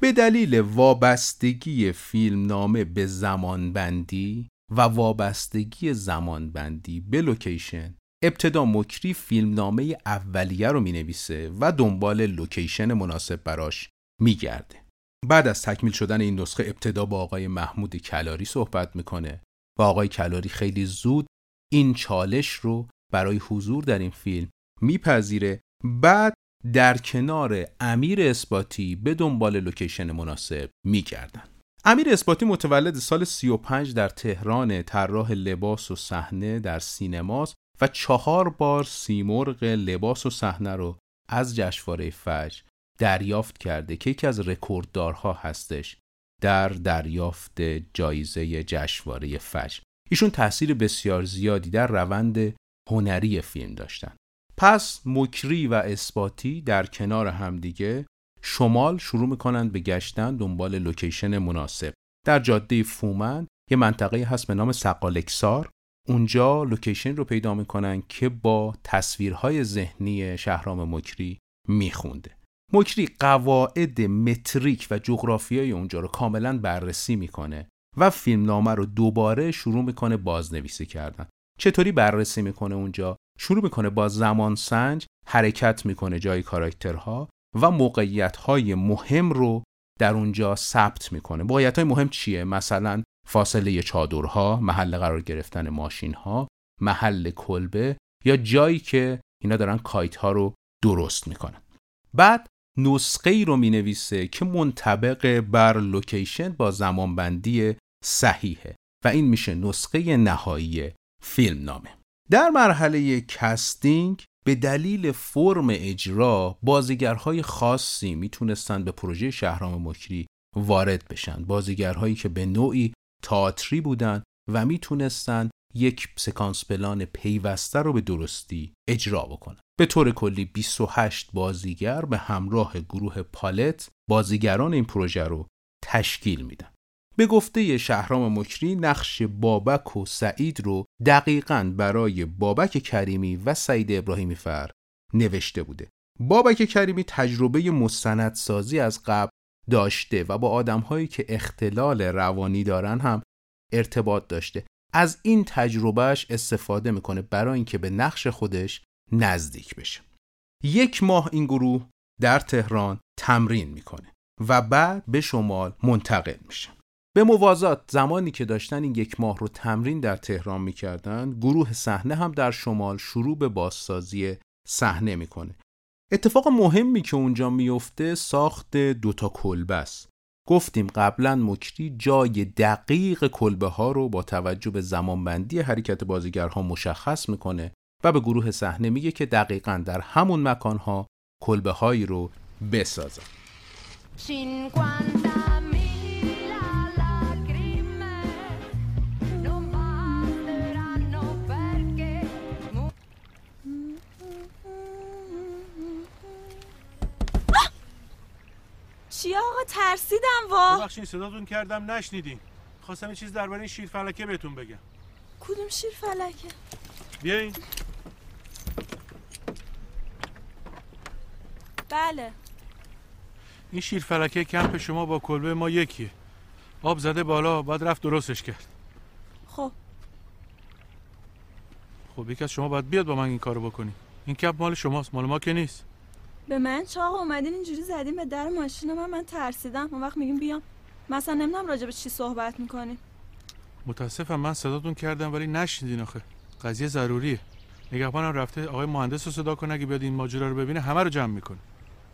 به 0.01 0.13
دلیل 0.13 0.61
وابستگی 0.61 1.93
فیلم 1.93 2.47
نامه 2.47 2.85
به 2.85 3.07
زمانبندی 3.07 4.49
و 4.71 4.81
وابستگی 4.81 5.95
زمانبندی 5.95 7.01
به 7.01 7.23
لوکیشن 7.23 7.95
ابتدا 8.25 8.65
مکری 8.65 9.15
فیلم 9.15 9.55
نامه 9.55 9.97
اولیه 10.07 10.69
رو 10.69 10.81
می 10.81 10.93
نویسه 10.93 11.51
و 11.61 11.73
دنبال 11.73 12.27
لوکیشن 12.27 12.93
مناسب 12.93 13.45
براش 13.45 13.89
می 14.21 14.35
گرده. 14.35 14.83
بعد 15.29 15.49
از 15.49 15.63
تکمیل 15.63 15.93
شدن 15.93 16.21
این 16.21 16.41
نسخه 16.41 16.65
ابتدا 16.67 17.07
با 17.07 17.21
آقای 17.21 17.49
محمود 17.49 17.97
کلاری 17.97 18.45
صحبت 18.45 18.97
می‌کنه 18.97 19.41
و 19.79 19.83
آقای 19.83 20.09
کلاری 20.09 20.49
خیلی 20.49 20.85
زود 20.85 21.27
این 21.73 21.95
چالش 21.95 22.53
رو 22.53 22.89
برای 23.13 23.37
حضور 23.37 23.85
در 23.85 23.99
این 23.99 24.11
فیلم 24.11 24.51
میپذیره. 24.81 25.61
بعد 25.85 26.35
در 26.73 26.99
کنار 26.99 27.67
امیر 27.81 28.21
اثباتی 28.23 28.97
به 28.97 29.15
دنبال 29.15 29.61
لوکیشن 29.61 30.13
مناسب 30.13 30.71
میگردن. 30.87 31.43
امیر 31.85 32.09
اثباتی 32.11 32.45
متولد 32.45 32.95
سال 32.95 33.25
35 33.25 33.95
در 33.95 34.09
تهران 34.09 34.83
طراح 34.83 35.33
لباس 35.33 35.91
و 35.91 35.97
صحنه 35.97 36.59
در 36.59 36.79
سینماست 36.79 37.55
و 37.81 37.89
چهار 37.89 38.49
بار 38.49 38.85
سیمرغ 38.85 39.65
لباس 39.65 40.27
و 40.27 40.31
صحنه 40.31 40.77
رو 40.77 40.99
از 41.29 41.57
جشنواره 41.57 42.11
فجر 42.11 42.63
دریافت 42.99 43.59
کرده 43.59 43.97
که 43.97 44.11
یکی 44.11 44.27
از 44.27 44.49
رکورددارها 44.49 45.33
هستش 45.33 45.97
در 46.43 46.69
دریافت 46.69 47.61
جایزه 47.95 48.65
جشنواره 48.65 49.39
فجر. 49.39 49.81
ایشون 50.13 50.31
تاثیر 50.31 50.75
بسیار 50.75 51.25
زیادی 51.25 51.71
در 51.71 51.87
روند 51.87 52.55
هنری 52.91 53.41
فیلم 53.41 53.75
داشتن. 53.75 54.17
پس 54.57 55.01
مکری 55.05 55.67
و 55.67 55.75
اثباتی 55.75 56.61
در 56.61 56.87
کنار 56.87 57.27
همدیگه 57.27 58.07
شمال 58.43 58.99
شروع 58.99 59.29
می‌کنند 59.29 59.73
به 59.73 59.81
گشتن 59.81 60.37
دنبال 60.37 60.79
لوکیشن 60.79 61.39
مناسب. 61.39 61.93
در 62.27 62.39
جاده 62.39 62.83
فومن 62.83 63.47
یه 63.71 63.77
منطقه 63.77 64.25
هست 64.25 64.47
به 64.47 64.55
نام 64.55 64.73
سقالکسار. 64.73 65.71
اونجا 66.09 66.65
لوکیشن 66.65 67.17
رو 67.17 67.25
پیدا 67.25 67.55
می‌کنن 67.55 68.03
که 68.09 68.29
با 68.29 68.75
تصویرهای 68.85 69.65
ذهنی 69.65 70.39
شهرام 70.39 70.95
مکری 70.95 71.39
میخونده. 71.69 72.37
مکری 72.73 73.09
قواعد 73.21 74.01
متریک 74.01 74.89
و 74.91 74.99
جغرافیای 74.99 75.71
اونجا 75.71 76.01
رو 76.01 76.09
کاملا 76.09 76.59
بررسی 76.59 77.17
می‌کنه. 77.17 77.69
و 77.97 78.11
فیلمنامه 78.11 78.75
رو 78.75 78.87
دوباره 78.87 79.51
شروع 79.51 79.85
می‌کنه 79.85 80.17
بازنویسی 80.17 80.87
کردن. 80.87 81.27
چطوری 81.59 81.93
بررسی 81.93 82.43
می‌کنه 82.43 82.75
اونجا؟ 82.75 83.17
شروع 83.39 83.63
می‌کنه 83.63 83.91
با 83.91 84.09
زمان 84.09 84.55
سنج 84.55 85.07
حرکت 85.27 85.87
می‌کنه 85.87 86.19
جای 86.19 86.43
کاراکترها 86.43 87.29
و 87.61 87.71
موقعیت 87.71 88.37
های 88.37 88.75
مهم 88.75 89.31
رو 89.31 89.63
در 90.01 90.15
اونجا 90.15 90.57
ثبت 90.57 91.13
می‌کنه. 91.13 91.43
موقعیت 91.43 91.79
های 91.79 91.89
مهم 91.89 92.09
چیه؟ 92.09 92.45
مثلا 92.45 93.03
فاصله 93.29 93.83
چادرها 93.83 94.57
محل 94.57 94.99
قرار 94.99 95.21
گرفتن 95.21 95.69
ماشین 95.69 96.15
ها 96.15 96.49
محل 96.81 97.31
کلبه 97.31 97.97
یا 98.25 98.37
جایی 98.37 98.79
که 98.79 99.21
اینا 99.43 99.57
دارن 99.57 99.79
kite 99.79 100.17
ها 100.17 100.33
رو 100.33 100.55
درست 100.85 101.29
می‌کنن. 101.29 101.63
بعد 102.15 102.47
نسخه 102.79 103.31
ای 103.31 103.45
رو 103.45 103.57
می 103.57 103.71
نویسه 103.71 104.27
که 104.27 104.45
منطبق 104.45 105.41
بر 105.41 105.79
لوکیشن 105.79 106.49
با 106.49 106.71
زمانبندی 106.71 107.75
صحیحه 108.05 108.77
و 109.05 109.09
این 109.09 109.29
میشه 109.29 109.55
نسخه 109.55 110.17
نهایی 110.17 110.93
فیلم 111.23 111.65
نامه. 111.65 111.91
در 112.31 112.49
مرحله 112.49 113.21
casting 113.21 114.25
به 114.45 114.55
دلیل 114.55 115.13
فرم 115.13 115.67
اجرا 115.71 116.59
بازیگرهای 116.63 117.43
خاصی 117.43 118.15
می‌تونستن 118.15 118.85
به 118.85 118.93
پروژه 118.93 119.31
شهرام 119.31 119.89
مکری 119.89 120.27
وارد 120.57 121.09
بشن. 121.09 121.45
بازیگرهایی 121.45 122.15
که 122.15 122.29
به 122.29 122.47
نوعی 122.47 122.93
تئاتری 123.23 123.81
بودن 123.81 124.23
و 124.53 124.67
می‌تونستن 124.67 125.51
یک 125.75 126.09
سکانس 126.17 126.65
پلان 126.65 127.05
پیوسته 127.05 127.79
رو 127.79 127.93
به 127.93 128.01
درستی 128.01 128.75
اجرا 128.89 129.23
بکنن 129.23 129.61
به 129.79 129.87
طور 129.87 130.11
کلی 130.11 130.45
28 130.45 131.31
بازیگر 131.33 132.05
به 132.05 132.17
همراه 132.19 132.81
گروه 132.81 133.23
پالت 133.23 133.89
بازیگران 134.11 134.75
این 134.75 134.85
پروژه 134.85 135.25
رو 135.25 135.47
تشکیل 135.85 136.43
میدن. 136.43 136.69
به 137.17 137.27
گفته 137.27 137.79
شهرام 137.79 138.39
مکری 138.39 138.75
نقش 138.75 139.23
بابک 139.23 139.97
و 139.97 140.07
سعید 140.07 140.61
رو 140.61 140.85
دقیقا 141.07 141.73
برای 141.77 142.25
بابک 142.25 142.71
کریمی 142.71 143.37
و 143.37 143.55
سعید 143.55 143.93
ابراهیمی 143.93 144.35
فر 144.35 144.71
نوشته 145.15 145.63
بوده. 145.63 145.89
بابک 146.21 146.65
کریمی 146.65 147.05
تجربه 147.05 147.71
مستندسازی 147.71 148.81
از 148.81 149.03
قبل 149.07 149.31
داشته 149.71 150.25
و 150.29 150.39
با 150.39 150.51
آدمهایی 150.51 151.07
که 151.07 151.27
اختلال 151.29 152.03
روانی 152.03 152.65
دارن 152.65 153.01
هم 153.01 153.23
ارتباط 153.73 154.29
داشته. 154.29 154.65
از 154.95 155.19
این 155.23 155.45
تجربهش 155.45 156.27
استفاده 156.31 156.91
می‌کنه 156.91 157.23
برای 157.23 157.55
اینکه 157.55 157.79
به 157.79 157.91
نقش 157.91 158.27
خودش 158.27 158.83
نزدیک 159.13 159.75
بشه. 159.75 160.01
یک 160.65 161.03
ماه 161.03 161.29
این 161.33 161.45
گروه 161.45 161.87
در 162.21 162.41
تهران 162.41 163.01
تمرین 163.19 163.69
می‌کنه 163.69 164.13
و 164.49 164.63
بعد 164.63 165.05
به 165.07 165.21
شمال 165.21 165.73
منتقل 165.83 166.37
میشه. 166.49 166.71
به 167.17 167.25
موازات 167.25 167.85
زمانی 167.91 168.31
که 168.31 168.45
داشتن 168.45 168.83
این 168.83 168.95
یک 168.95 169.21
ماه 169.21 169.37
رو 169.37 169.49
تمرین 169.49 170.01
در 170.01 170.17
تهران 170.17 170.61
می‌کردن 170.61 171.31
گروه 171.31 171.73
صحنه 171.73 172.15
هم 172.15 172.33
در 172.33 172.51
شمال 172.51 172.97
شروع 172.97 173.39
به 173.39 173.49
بازسازی 173.49 174.37
صحنه 174.69 175.17
می‌کنه. 175.17 175.55
اتفاق 176.13 176.49
مهمی 176.49 177.03
که 177.03 177.17
اونجا 177.17 177.51
میفته 177.51 178.15
ساخت 178.15 178.77
دوتا 178.77 179.29
کلبه 179.29 179.75
است. 179.75 180.09
گفتیم 180.49 180.87
قبلا 180.87 181.35
مکری 181.37 181.97
جای 181.99 182.45
دقیق 182.45 183.27
کلبه 183.27 183.67
ها 183.69 183.93
رو 183.93 184.09
با 184.09 184.23
توجه 184.23 184.71
به 184.71 184.81
زمانبندی 184.81 185.61
حرکت 185.61 186.05
بازیگرها 186.05 186.63
مشخص 186.63 187.29
می‌کنه 187.29 187.73
و 188.05 188.13
به 188.13 188.21
گروه 188.21 188.51
صحنه 188.51 188.91
میگه 188.91 189.13
که 189.13 189.27
دقیقا 189.27 189.83
در 189.87 190.01
همون 190.01 190.49
مکان 190.49 190.77
ها 190.77 191.07
کلبه 191.43 191.71
هایی 191.71 192.07
رو 192.07 192.31
بسازن 192.73 193.23
چی 209.23 209.35
آقا؟ 209.35 209.65
ترسیدم 209.69 210.51
وا. 210.51 210.77
ببخشید 210.79 211.05
صداتون 211.05 211.45
کردم 211.45 211.91
نشنیدین. 211.91 212.41
خواستم 212.83 213.09
یه 213.09 213.15
چیز 213.15 213.33
درباره 213.33 213.61
این 213.61 213.69
شیر 213.69 213.89
فلکه 213.89 214.27
بهتون 214.27 214.55
بگم. 214.55 214.79
کدوم 215.41 215.69
شیر 215.69 215.91
فلکه؟ 215.91 216.49
بیاین. 217.23 217.57
بله. 221.89 222.33
این 223.73 223.81
شیر 223.81 224.03
فلکه 224.03 224.45
کمپ 224.45 224.77
شما 224.77 225.07
با 225.07 225.19
کلبه 225.19 225.55
ما 225.55 225.71
یکیه. 225.71 226.11
آب 226.83 226.99
زده 226.99 227.23
بالا 227.23 227.63
بعد 227.63 227.85
رفت 227.85 228.03
درستش 228.03 228.43
کرد. 228.43 228.67
خب. 229.49 229.73
خب 232.17 232.31
یکی 232.31 232.45
از 232.45 232.51
شما 232.51 232.69
باید 232.69 232.91
بیاد 232.91 233.07
با 233.07 233.15
من 233.15 233.29
این 233.29 233.39
کارو 233.39 233.71
بکنی. 233.71 233.93
این 234.27 234.37
کمپ 234.37 234.55
مال 234.59 234.75
شماست 234.75 235.15
مال 235.15 235.27
ما 235.27 235.39
که 235.39 235.53
نیست. 235.53 235.85
به 236.49 236.59
من 236.59 236.85
چاق 236.85 237.15
اومدین 237.15 237.55
اینجوری 237.55 237.83
زدین 237.83 238.17
به 238.17 238.25
در 238.25 238.49
ماشین 238.49 238.93
من 238.95 239.11
من 239.11 239.23
ترسیدم. 239.23 239.89
اون 239.93 240.01
وقت 240.03 240.17
میگیم 240.17 240.39
بیام. 240.39 240.63
مثلا 241.09 241.35
نمی‌دونم 241.35 241.67
راجع 241.67 241.87
به 241.87 241.93
چی 241.93 242.09
صحبت 242.09 242.61
می‌کنین 242.61 242.99
متاسفم 243.87 244.37
من 244.37 244.55
صداتون 244.55 244.95
کردم 244.95 245.33
ولی 245.33 245.47
نشنیدین 245.47 246.01
آخه. 246.01 246.21
قضیه 246.65 246.89
ضروریه. 246.89 247.41
نگهبانم 247.93 248.33
رفته 248.33 248.67
آقای 248.67 248.87
مهندس 248.87 249.27
رو 249.27 249.33
صدا 249.33 249.55
کنه 249.55 249.75
اگه 249.75 249.87
بیاد 249.87 250.03
این 250.03 250.15
ماجرا 250.15 250.49
رو 250.49 250.55
ببینه 250.55 250.81
همه 250.81 251.03
رو 251.03 251.09
جمع 251.09 251.35
می‌کنه. 251.35 251.59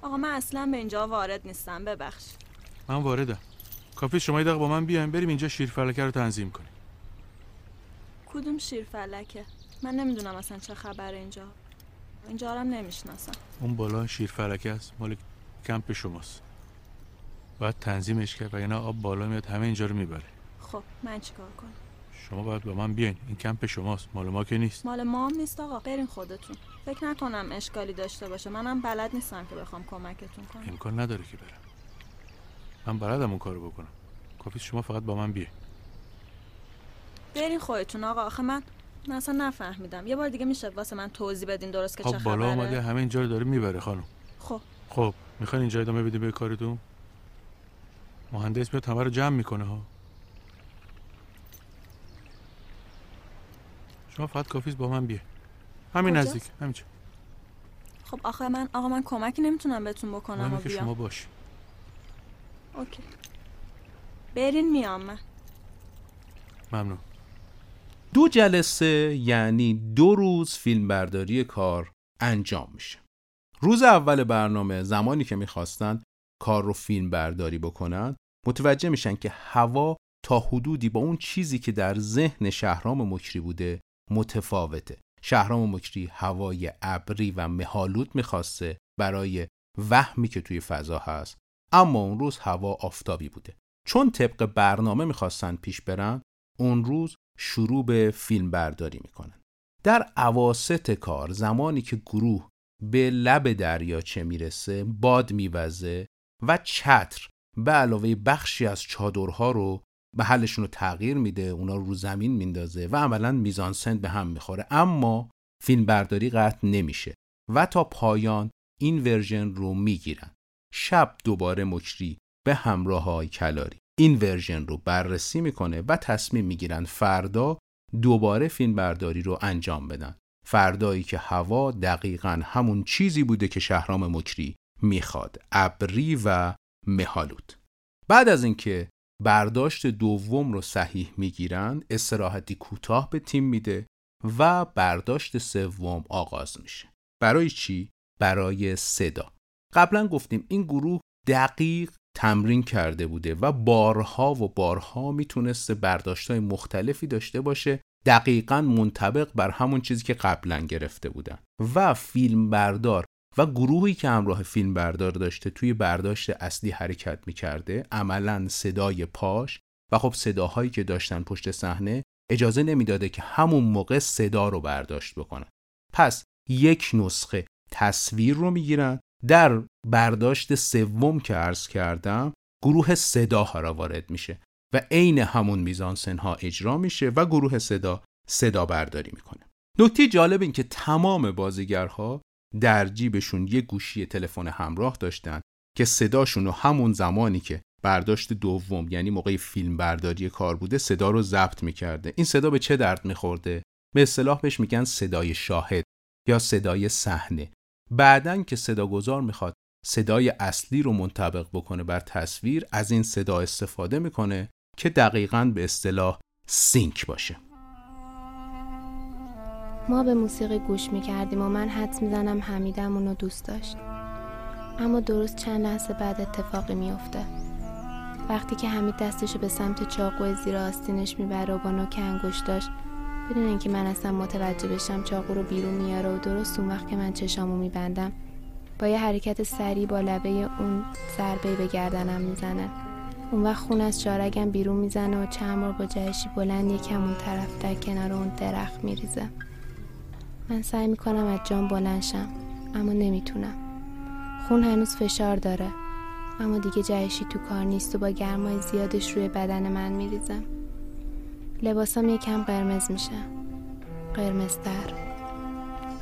آقا 0.03 0.17
من 0.17 0.31
اصلا 0.31 0.69
به 0.71 0.77
اینجا 0.77 1.09
وارد 1.09 1.41
نیستم 1.45 1.85
ببخش 1.85 2.25
من 2.89 2.97
واردم. 2.97 3.39
کافی 3.97 4.21
شما 4.21 4.39
یه 4.39 4.45
دقیقه 4.45 4.59
با 4.59 4.69
من 4.69 4.87
بیاین 4.87 5.11
بریم 5.11 5.29
اینجا 5.29 5.49
شیرفلکه 5.49 6.05
رو 6.05 6.11
تنظیم 6.11 6.51
کنیم. 6.51 6.69
کدوم 8.27 8.59
شیرفلکه 8.59 9.45
من 9.83 9.95
نمی‌دونم 9.95 10.35
اصلا 10.35 10.59
چه 10.59 10.75
خبر 10.75 11.13
اینجا. 11.13 11.43
اینجا 12.29 12.61
هم 12.61 12.69
نمی‌شناسم. 12.75 13.33
اون 13.61 13.77
بالا 13.77 14.07
شیر 14.07 14.31
فلکه 14.31 14.73
است. 14.73 14.93
مال 14.99 15.17
کمپ 15.65 15.93
شماست. 15.93 16.43
باید 17.59 17.79
تنظیمش 17.81 18.37
کرد 18.37 18.55
و 18.55 18.75
آب 18.75 18.97
بالا 19.03 19.27
میاد 19.27 19.47
همه 19.47 19.67
اینجا 19.67 19.87
رو 19.87 19.95
می‌بره. 19.95 20.23
خب 20.61 20.83
من 21.03 21.21
چیکار 21.21 21.51
کنم؟ 21.57 21.73
شما 22.31 22.43
باید 22.43 22.65
با 22.65 22.75
من 22.75 22.95
بیاین. 22.95 23.17
این 23.27 23.37
کمپ 23.37 23.67
شماست. 23.67 24.09
مال 24.15 24.29
ما 24.29 24.45
که 24.45 24.59
نیست. 24.59 24.87
مال 24.87 25.03
ما 25.03 25.29
هم 25.29 25.37
نیست 25.37 25.61
آقا. 25.61 25.79
برین 25.79 26.07
خودتون. 26.07 26.57
فکر 26.85 27.05
نکنم 27.05 27.49
اشکالی 27.53 27.93
داشته 27.93 28.29
باشه. 28.29 28.51
منم 28.51 28.81
بلد 28.81 29.15
نیستم 29.15 29.47
که 29.47 29.55
بخوام 29.55 29.85
کمکتون 29.85 30.45
کنم. 30.45 30.63
امکان 30.69 31.01
نداره 31.01 31.25
که 31.31 31.37
برم. 31.37 31.59
من 32.87 32.99
بلدم 32.99 33.31
اون 33.31 33.39
کارو 33.39 33.71
بکنم. 33.71 33.89
کافی 34.45 34.59
شما 34.59 34.83
فقط 34.83 35.03
با 35.03 35.15
من 35.15 35.33
بیاین. 35.33 35.51
برین 37.35 37.59
خودتون 37.59 38.05
آقا. 38.05 38.23
آخه 38.23 38.43
من 38.43 38.63
من 39.09 39.17
اصلا 39.17 39.35
نفهمیدم. 39.39 40.07
یه 40.07 40.17
بار 40.17 40.29
دیگه 40.29 40.45
میشه 40.45 40.69
واسه 40.69 40.97
من 40.97 41.09
توضیح 41.09 41.49
بدین 41.49 41.71
درست 41.71 41.97
که 41.97 42.03
خب 42.03 42.11
چه 42.11 42.19
خبره. 42.19 42.37
بالا 42.37 42.53
اومده 42.53 42.83
همه 42.83 42.99
اینجا 42.99 43.21
رو 43.21 43.27
داره 43.27 43.45
می‌بره 43.45 43.81
خانم. 43.81 44.05
خب. 44.39 44.61
خب 44.89 45.15
می‌خواین 45.41 45.61
اینجا 45.61 45.81
ادامه 45.81 46.03
بدیم 46.03 46.21
به 46.21 46.33
کارتون؟ 46.33 46.79
مهندس 48.33 48.75
میاد 48.75 48.85
همه 48.87 49.03
رو 49.03 49.11
جمع 49.11 49.37
می‌کنه 49.37 49.65
ها. 49.65 49.79
شما 54.17 54.27
فقط 54.27 54.49
کافیز 54.49 54.77
با 54.77 54.89
من 54.89 55.07
بیه. 55.07 55.21
همین 55.95 56.17
نزدیک 56.17 56.43
همینجا 56.61 56.83
خب 58.05 58.21
آخه 58.25 58.49
من 58.49 58.69
آقا 58.73 58.89
من 58.89 59.03
کمکی 59.03 59.43
نمی‌تونم 59.43 59.85
بهتون 59.85 60.13
بکنم 60.13 60.55
و 60.55 60.61
که 60.61 60.69
شما 60.69 60.95
باش. 60.95 61.27
اوکی. 62.75 63.03
برین 64.35 64.71
میام 64.71 65.03
من. 65.03 65.19
ممنون. 66.73 66.99
دو 68.15 68.29
جلسه 68.29 69.17
یعنی 69.17 69.75
دو 69.75 70.15
روز 70.15 70.55
فیلمبرداری 70.55 71.45
کار 71.45 71.93
انجام 72.21 72.71
میشه. 72.75 72.99
روز 73.61 73.83
اول 73.83 74.25
برنامه 74.25 74.83
زمانی 74.83 75.25
که 75.25 75.37
می‌خواستن 75.37 76.03
کار 76.43 76.65
رو 76.65 76.73
فیلم 76.73 77.11
برداری 77.11 77.59
بکنن 77.59 78.17
متوجه 78.47 78.89
میشن 78.89 79.17
که 79.17 79.29
هوا 79.29 79.97
تا 80.25 80.41
حدودی 80.41 80.89
با 80.89 81.01
اون 81.01 81.17
چیزی 81.17 81.59
که 81.59 81.73
در 81.73 81.99
ذهن 81.99 82.51
شهرام 82.51 83.15
مکری 83.15 83.41
بوده 83.41 83.81
متفاوته. 84.11 85.01
شهرام 85.23 85.75
مکری 85.75 86.09
هوای 86.13 86.73
ابری 86.83 87.31
و 87.31 87.49
مهالود 87.49 88.15
می‌خواسته 88.15 88.79
برای 89.01 89.47
وهمی 89.91 90.29
که 90.29 90.41
توی 90.41 90.61
فضا 90.61 90.99
هست 90.99 91.39
اما 91.73 91.99
اون 91.99 92.19
روز 92.19 92.39
هوا 92.39 92.73
آفتابی 92.81 93.29
بوده. 93.29 93.57
چون 93.87 94.11
طبق 94.11 94.47
برنامه 94.47 95.05
می‌خواستن 95.05 95.57
پیش 95.57 95.81
برن 95.81 96.23
اون 96.59 96.85
روز 96.85 97.17
شروع 97.39 97.85
به 97.85 98.11
فیلم 98.15 98.51
برداری 98.51 99.01
می‌کنن. 99.03 99.41
در 99.85 100.03
عواست 100.17 100.91
کار 100.91 101.33
زمانی 101.33 101.83
که 101.83 101.97
گروه 101.97 102.49
به 102.83 103.11
لب 103.11 103.53
دریاچه 103.53 104.23
می‌رسه 104.23 104.85
باد 104.85 105.33
میوزه 105.33 106.07
و 106.43 106.59
چتر 106.65 107.29
به 107.57 107.73
علاوه 107.73 108.15
بخشی 108.15 108.67
از 108.67 108.83
چادرها 108.83 109.51
رو 109.51 109.83
به 110.17 110.25
حلشون 110.25 110.65
رو 110.65 110.69
تغییر 110.69 111.17
میده 111.17 111.43
اونا 111.43 111.77
رو 111.77 111.95
زمین 111.95 112.33
میندازه 112.33 112.87
و 112.87 112.97
عملا 112.97 113.33
میزانسن 113.33 113.99
به 113.99 114.09
هم 114.09 114.27
می‌خوره. 114.27 114.67
اما 114.71 115.31
فیلم 115.63 115.87
برداری 115.87 116.31
قطع 116.31 116.67
نمیشه 116.67 117.15
و 117.55 117.67
تا 117.67 117.85
پایان 117.85 118.51
این 118.81 119.05
version 119.05 119.55
رو 119.55 119.75
می‌گیرن. 119.75 120.31
شب 120.75 121.17
دوباره 121.25 121.65
مکری 121.65 122.19
به 122.47 122.55
همراه 122.55 123.03
آقای 123.03 123.29
کلاری. 123.29 123.79
این 123.99 124.19
version 124.19 124.67
رو 124.67 124.77
بررسی 124.77 125.41
می‌کنه 125.41 125.83
و 125.89 125.97
تصمیم 125.97 126.45
می‌گیرن 126.45 126.85
فردا 126.85 127.59
دوباره 128.03 128.49
فیلم 128.49 128.75
برداری 128.75 129.23
رو 129.23 129.39
انجام 129.43 129.89
بدن. 129.89 130.17
فردایی 130.47 131.03
که 131.03 131.19
هوا 131.19 131.71
دقیقا 131.71 132.41
همون 132.45 132.85
چیزی 132.85 133.25
بوده 133.25 133.49
که 133.49 133.61
شهرام 133.61 134.17
مکری 134.17 134.57
می‌خواد. 134.83 135.43
ابری 135.53 136.21
و 136.25 136.55
مه‌آلود 136.87 137.53
بعد 138.09 138.29
از 138.29 138.45
اینکه 138.45 138.89
برداشت 139.25 139.87
دوم 139.87 140.53
رو 140.53 140.63
صحیح 140.63 141.13
می‌گیرن 141.17 141.83
استراحتی 141.91 142.55
کوتاه 142.55 143.11
به 143.11 143.19
تیم 143.21 143.45
میده 143.45 143.87
و 144.39 144.65
برداشت 144.65 145.39
سوم 145.39 146.05
آغاز 146.09 146.61
میشه. 146.61 146.89
برای 147.23 147.51
چی؟ 147.51 147.91
برای 148.21 148.77
صدا. 148.77 149.33
قبلا 149.75 150.09
گفتیم 150.09 150.47
این 150.49 150.63
گروه 150.63 151.01
دقیق 151.27 151.91
تمرین 152.19 152.63
کرده 152.63 153.07
بوده 153.07 153.35
و 153.35 153.53
بارها 153.53 154.35
و 154.35 154.49
بارها 154.49 155.13
می‌تونسته 155.13 155.75
برداشت 155.75 156.31
های 156.31 156.41
مختلفی 156.41 157.07
داشته 157.07 157.41
باشه 157.41 157.81
دقیقا 158.07 158.61
منطبق 158.61 159.31
بر 159.35 159.51
همون 159.51 159.81
چیزی 159.81 160.05
که 160.05 160.15
قبلا 160.15 160.61
گرفته 160.61 161.09
بودن. 161.09 161.39
و 161.75 161.95
فیلم 161.95 162.51
بردار 162.51 163.05
و 163.39 163.47
گروهی 163.47 163.95
که 163.95 164.09
همراه 164.09 164.43
فیلم 164.43 164.75
بردار 164.75 165.11
داشته 165.11 165.51
توی 165.51 165.73
برداشت 165.73 166.31
اصلی 166.31 166.71
حرکت 166.71 167.19
می‌کرده 167.27 167.87
عملا 167.93 168.49
صدای 168.49 169.07
پاش. 169.07 169.61
و 169.93 169.99
خب 169.99 170.13
صداهایی 170.15 170.71
که 170.71 170.83
داشتن 170.83 171.23
پشت 171.23 171.51
صحنه 171.51 172.03
اجازه 172.31 172.63
نمی‌داده 172.63 173.09
که 173.09 173.23
همون 173.23 173.65
موقع 173.65 173.99
صدا 173.99 174.49
رو 174.49 174.61
برداشت 174.61 175.15
بکنن. 175.15 175.49
پس 175.93 176.25
یک 176.49 176.91
نسخه 176.95 177.47
تصویر 177.71 178.35
رو 178.35 178.51
می‌گیرن 178.51 179.01
در 179.27 179.63
برداشت 179.87 180.55
سوم 180.55 181.21
که 181.21 181.35
عرض 181.35 181.69
کردم 181.69 182.33
گروه 182.65 182.95
صدا 182.95 183.51
را 183.55 183.75
وارد 183.75 184.11
میشه 184.11 184.41
و 184.75 184.83
عین 184.91 185.19
همون 185.19 185.59
میزان 185.59 185.95
سنها 185.95 186.35
اجرا 186.35 186.79
میشه 186.79 187.09
و 187.09 187.27
گروه 187.27 187.59
صدا 187.59 188.03
صدا 188.29 188.67
برداری 188.67 189.11
می‌کنه. 189.15 189.47
نکته 189.79 190.09
جالب 190.09 190.43
این 190.43 190.53
که 190.53 190.63
تمام 190.63 191.31
بازیگرها 191.31 192.23
در 192.61 192.87
جیبشون 192.87 193.49
یه 193.49 193.61
گوشی 193.61 194.07
تلفن 194.07 194.49
همراه 194.49 194.97
داشتن 195.01 195.41
که 195.77 195.85
صداشون 195.85 196.45
رو 196.45 196.51
همون 196.51 196.93
زمانی 196.93 197.41
که 197.41 197.63
برداشت 197.83 198.33
دوم 198.33 198.89
یعنی 198.91 199.11
موقع 199.11 199.37
فیلم 199.37 199.77
برداری 199.77 200.31
کار 200.31 200.57
بوده 200.57 200.79
صدا 200.79 201.11
رو 201.11 201.23
ضبط 201.23 201.63
می‌کرده. 201.63 202.13
این 202.17 202.25
صدا 202.25 202.51
به 202.51 202.59
چه 202.59 202.77
درد 202.77 203.05
میخورده؟ 203.05 203.63
به 203.95 204.03
اصطلاح 204.03 204.41
بهش 204.41 204.61
میگن 204.61 204.85
صدای 204.85 205.35
شاهد 205.35 205.85
یا 206.29 206.39
صدای 206.39 206.89
صحنه. 206.89 207.51
بعدن 207.91 208.43
که 208.43 208.57
صداگذار 208.57 209.23
می‌خواد 209.23 209.55
صدای 209.87 210.33
اصلی 210.41 210.83
رو 210.83 210.93
منطبق 210.93 211.47
بکنه 211.53 211.85
بر 211.85 212.01
تصویر 212.01 212.65
از 212.73 212.91
این 212.91 213.03
صدا 213.03 213.41
استفاده 213.41 213.99
می‌کنه 213.99 214.49
که 214.77 214.89
دقیقا 214.89 215.53
به 215.55 215.65
اصطلاح 215.65 216.19
سینک 216.47 217.07
باشه. 217.07 217.37
ما 219.89 220.03
به 220.03 220.15
موسیقی 220.15 220.59
گوش 220.59 220.91
می‌کردیم 220.93 221.43
و 221.43 221.49
من 221.49 221.69
حدس 221.69 222.03
می‌زنم 222.03 222.43
حمیدم 222.43 222.97
اونو 222.97 223.15
دوست 223.15 223.45
داشت. 223.45 223.77
اما 224.79 225.01
درست 225.01 225.37
چند 225.37 225.67
لحظه 225.67 225.95
بعد 225.95 226.21
اتفاقی 226.21 226.75
میافته. 226.75 227.25
وقتی 228.29 228.57
که 228.57 228.69
حمید 228.69 228.97
دستشو 228.97 229.39
به 229.39 229.49
سمت 229.49 229.89
چاقو 229.89 230.35
زیر 230.35 230.57
آستینش 230.57 231.19
می‌بره 231.19 231.55
و 231.55 231.59
با 231.59 231.71
نوک 231.71 231.97
انگشتاش 231.99 232.69
بدون 233.31 233.47
اینکه 233.47 233.71
من 233.71 233.87
اصلا 233.87 234.13
متوجه 234.13 234.69
بشم 234.69 235.03
چاقو 235.03 235.35
رو 235.35 235.43
بیرون 235.43 235.75
میاره 235.75 236.09
و 236.09 236.19
درست 236.19 236.59
اون 236.61 236.69
وقت 236.69 236.89
که 236.89 236.97
من 236.97 237.13
چشامو 237.13 237.57
میبندم 237.57 238.13
با 238.79 238.87
یه 238.87 238.99
حرکت 238.99 239.43
سریع 239.43 239.87
با 239.87 240.01
لبه 240.01 240.29
اون 240.29 240.85
ضربه 241.19 241.55
به 241.55 241.67
گردنم 241.67 242.21
می‌زنه. 242.21 242.69
اون 243.31 243.43
وقت 243.43 243.57
خون 243.57 243.81
از 243.81 244.01
چارگم 244.01 244.51
بیرون 244.51 244.77
می‌زنه 244.77 245.23
و 245.23 245.27
چند 245.27 245.61
بار 245.61 245.73
با 245.73 245.87
جهشی 245.87 246.29
بلند 246.37 246.71
یکم 246.71 247.03
اون 247.03 247.15
طرف 247.15 247.63
در 247.63 247.75
کنار 247.75 248.13
اون 248.13 248.29
درخت 248.29 248.85
میریزه. 248.85 249.29
من 250.49 250.63
سعی 250.63 250.87
می‌کنم 250.87 251.27
از 251.27 251.41
جام 251.45 251.69
بلند 251.69 252.03
شم 252.03 252.29
اما 252.75 252.93
نمی‌تونم. 252.93 253.55
خون 254.49 254.63
هنوز 254.63 254.97
فشار 254.97 255.37
داره 255.37 255.69
اما 256.41 256.59
دیگه 256.59 256.83
جهشی 256.83 257.25
تو 257.25 257.39
کار 257.39 257.65
نیست 257.65 257.95
و 257.95 257.99
با 257.99 258.09
گرمای 258.09 258.61
زیادش 258.61 259.13
روی 259.13 259.29
بدن 259.29 259.73
من 259.73 259.93
میریزم. 259.93 260.43
لباسام 261.63 262.09
یکم 262.09 262.43
قرمز 262.43 262.91
میشه. 262.91 263.13
قرمزتر. 264.15 264.93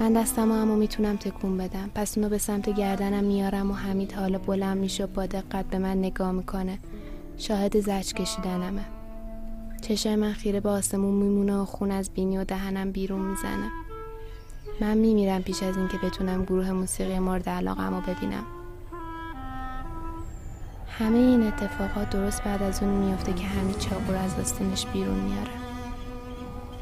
من 0.00 0.12
دستم 0.12 0.50
اما 0.52 0.76
می‌تونم 0.76 1.16
تکون 1.16 1.56
بدم. 1.56 1.90
پس 1.94 2.18
اونو 2.18 2.30
به 2.30 2.38
سمت 2.38 2.68
گردنم 2.70 3.24
میارم 3.24 3.70
و 3.70 3.74
حمید 3.74 4.12
حالا 4.12 4.38
بلند 4.38 4.78
میشه 4.78 5.04
و 5.04 5.06
با 5.06 5.26
دقت 5.26 5.64
به 5.64 5.78
من 5.78 5.98
نگاه 5.98 6.32
می‌کنه. 6.32 6.78
شاهد 7.36 7.80
زج 7.80 8.14
کشیدنمه. 8.14 8.84
چشم 9.82 10.14
من 10.14 10.32
خیره 10.32 10.60
به 10.60 10.68
آسمون 10.68 11.14
میمونه 11.14 11.56
و 11.56 11.64
خون 11.64 11.90
از 11.90 12.10
بینی 12.10 12.38
و 12.38 12.44
دهنم 12.44 12.92
بیرون 12.92 13.20
می‌زنه. 13.20 13.70
من 14.80 14.98
میمیرم 14.98 15.42
پیش 15.42 15.62
از 15.62 15.76
اینکه 15.76 15.98
بتونم 15.98 16.44
گروه 16.44 16.70
موسیقی 16.72 17.18
مورد 17.18 17.48
علاقم 17.48 18.02
ببینم. 18.08 18.44
همه 20.98 21.18
این 21.18 21.42
اتفاقات 21.42 22.10
درست 22.10 22.44
بعد 22.44 22.62
از 22.62 22.82
اون 22.82 23.04
میافته 23.04 23.32
که 23.32 23.46
همین 23.46 23.78
چاقو 23.78 24.12
از 24.12 24.34
آستینش 24.38 24.86
بیرون 24.86 25.20
میاره. 25.20 25.50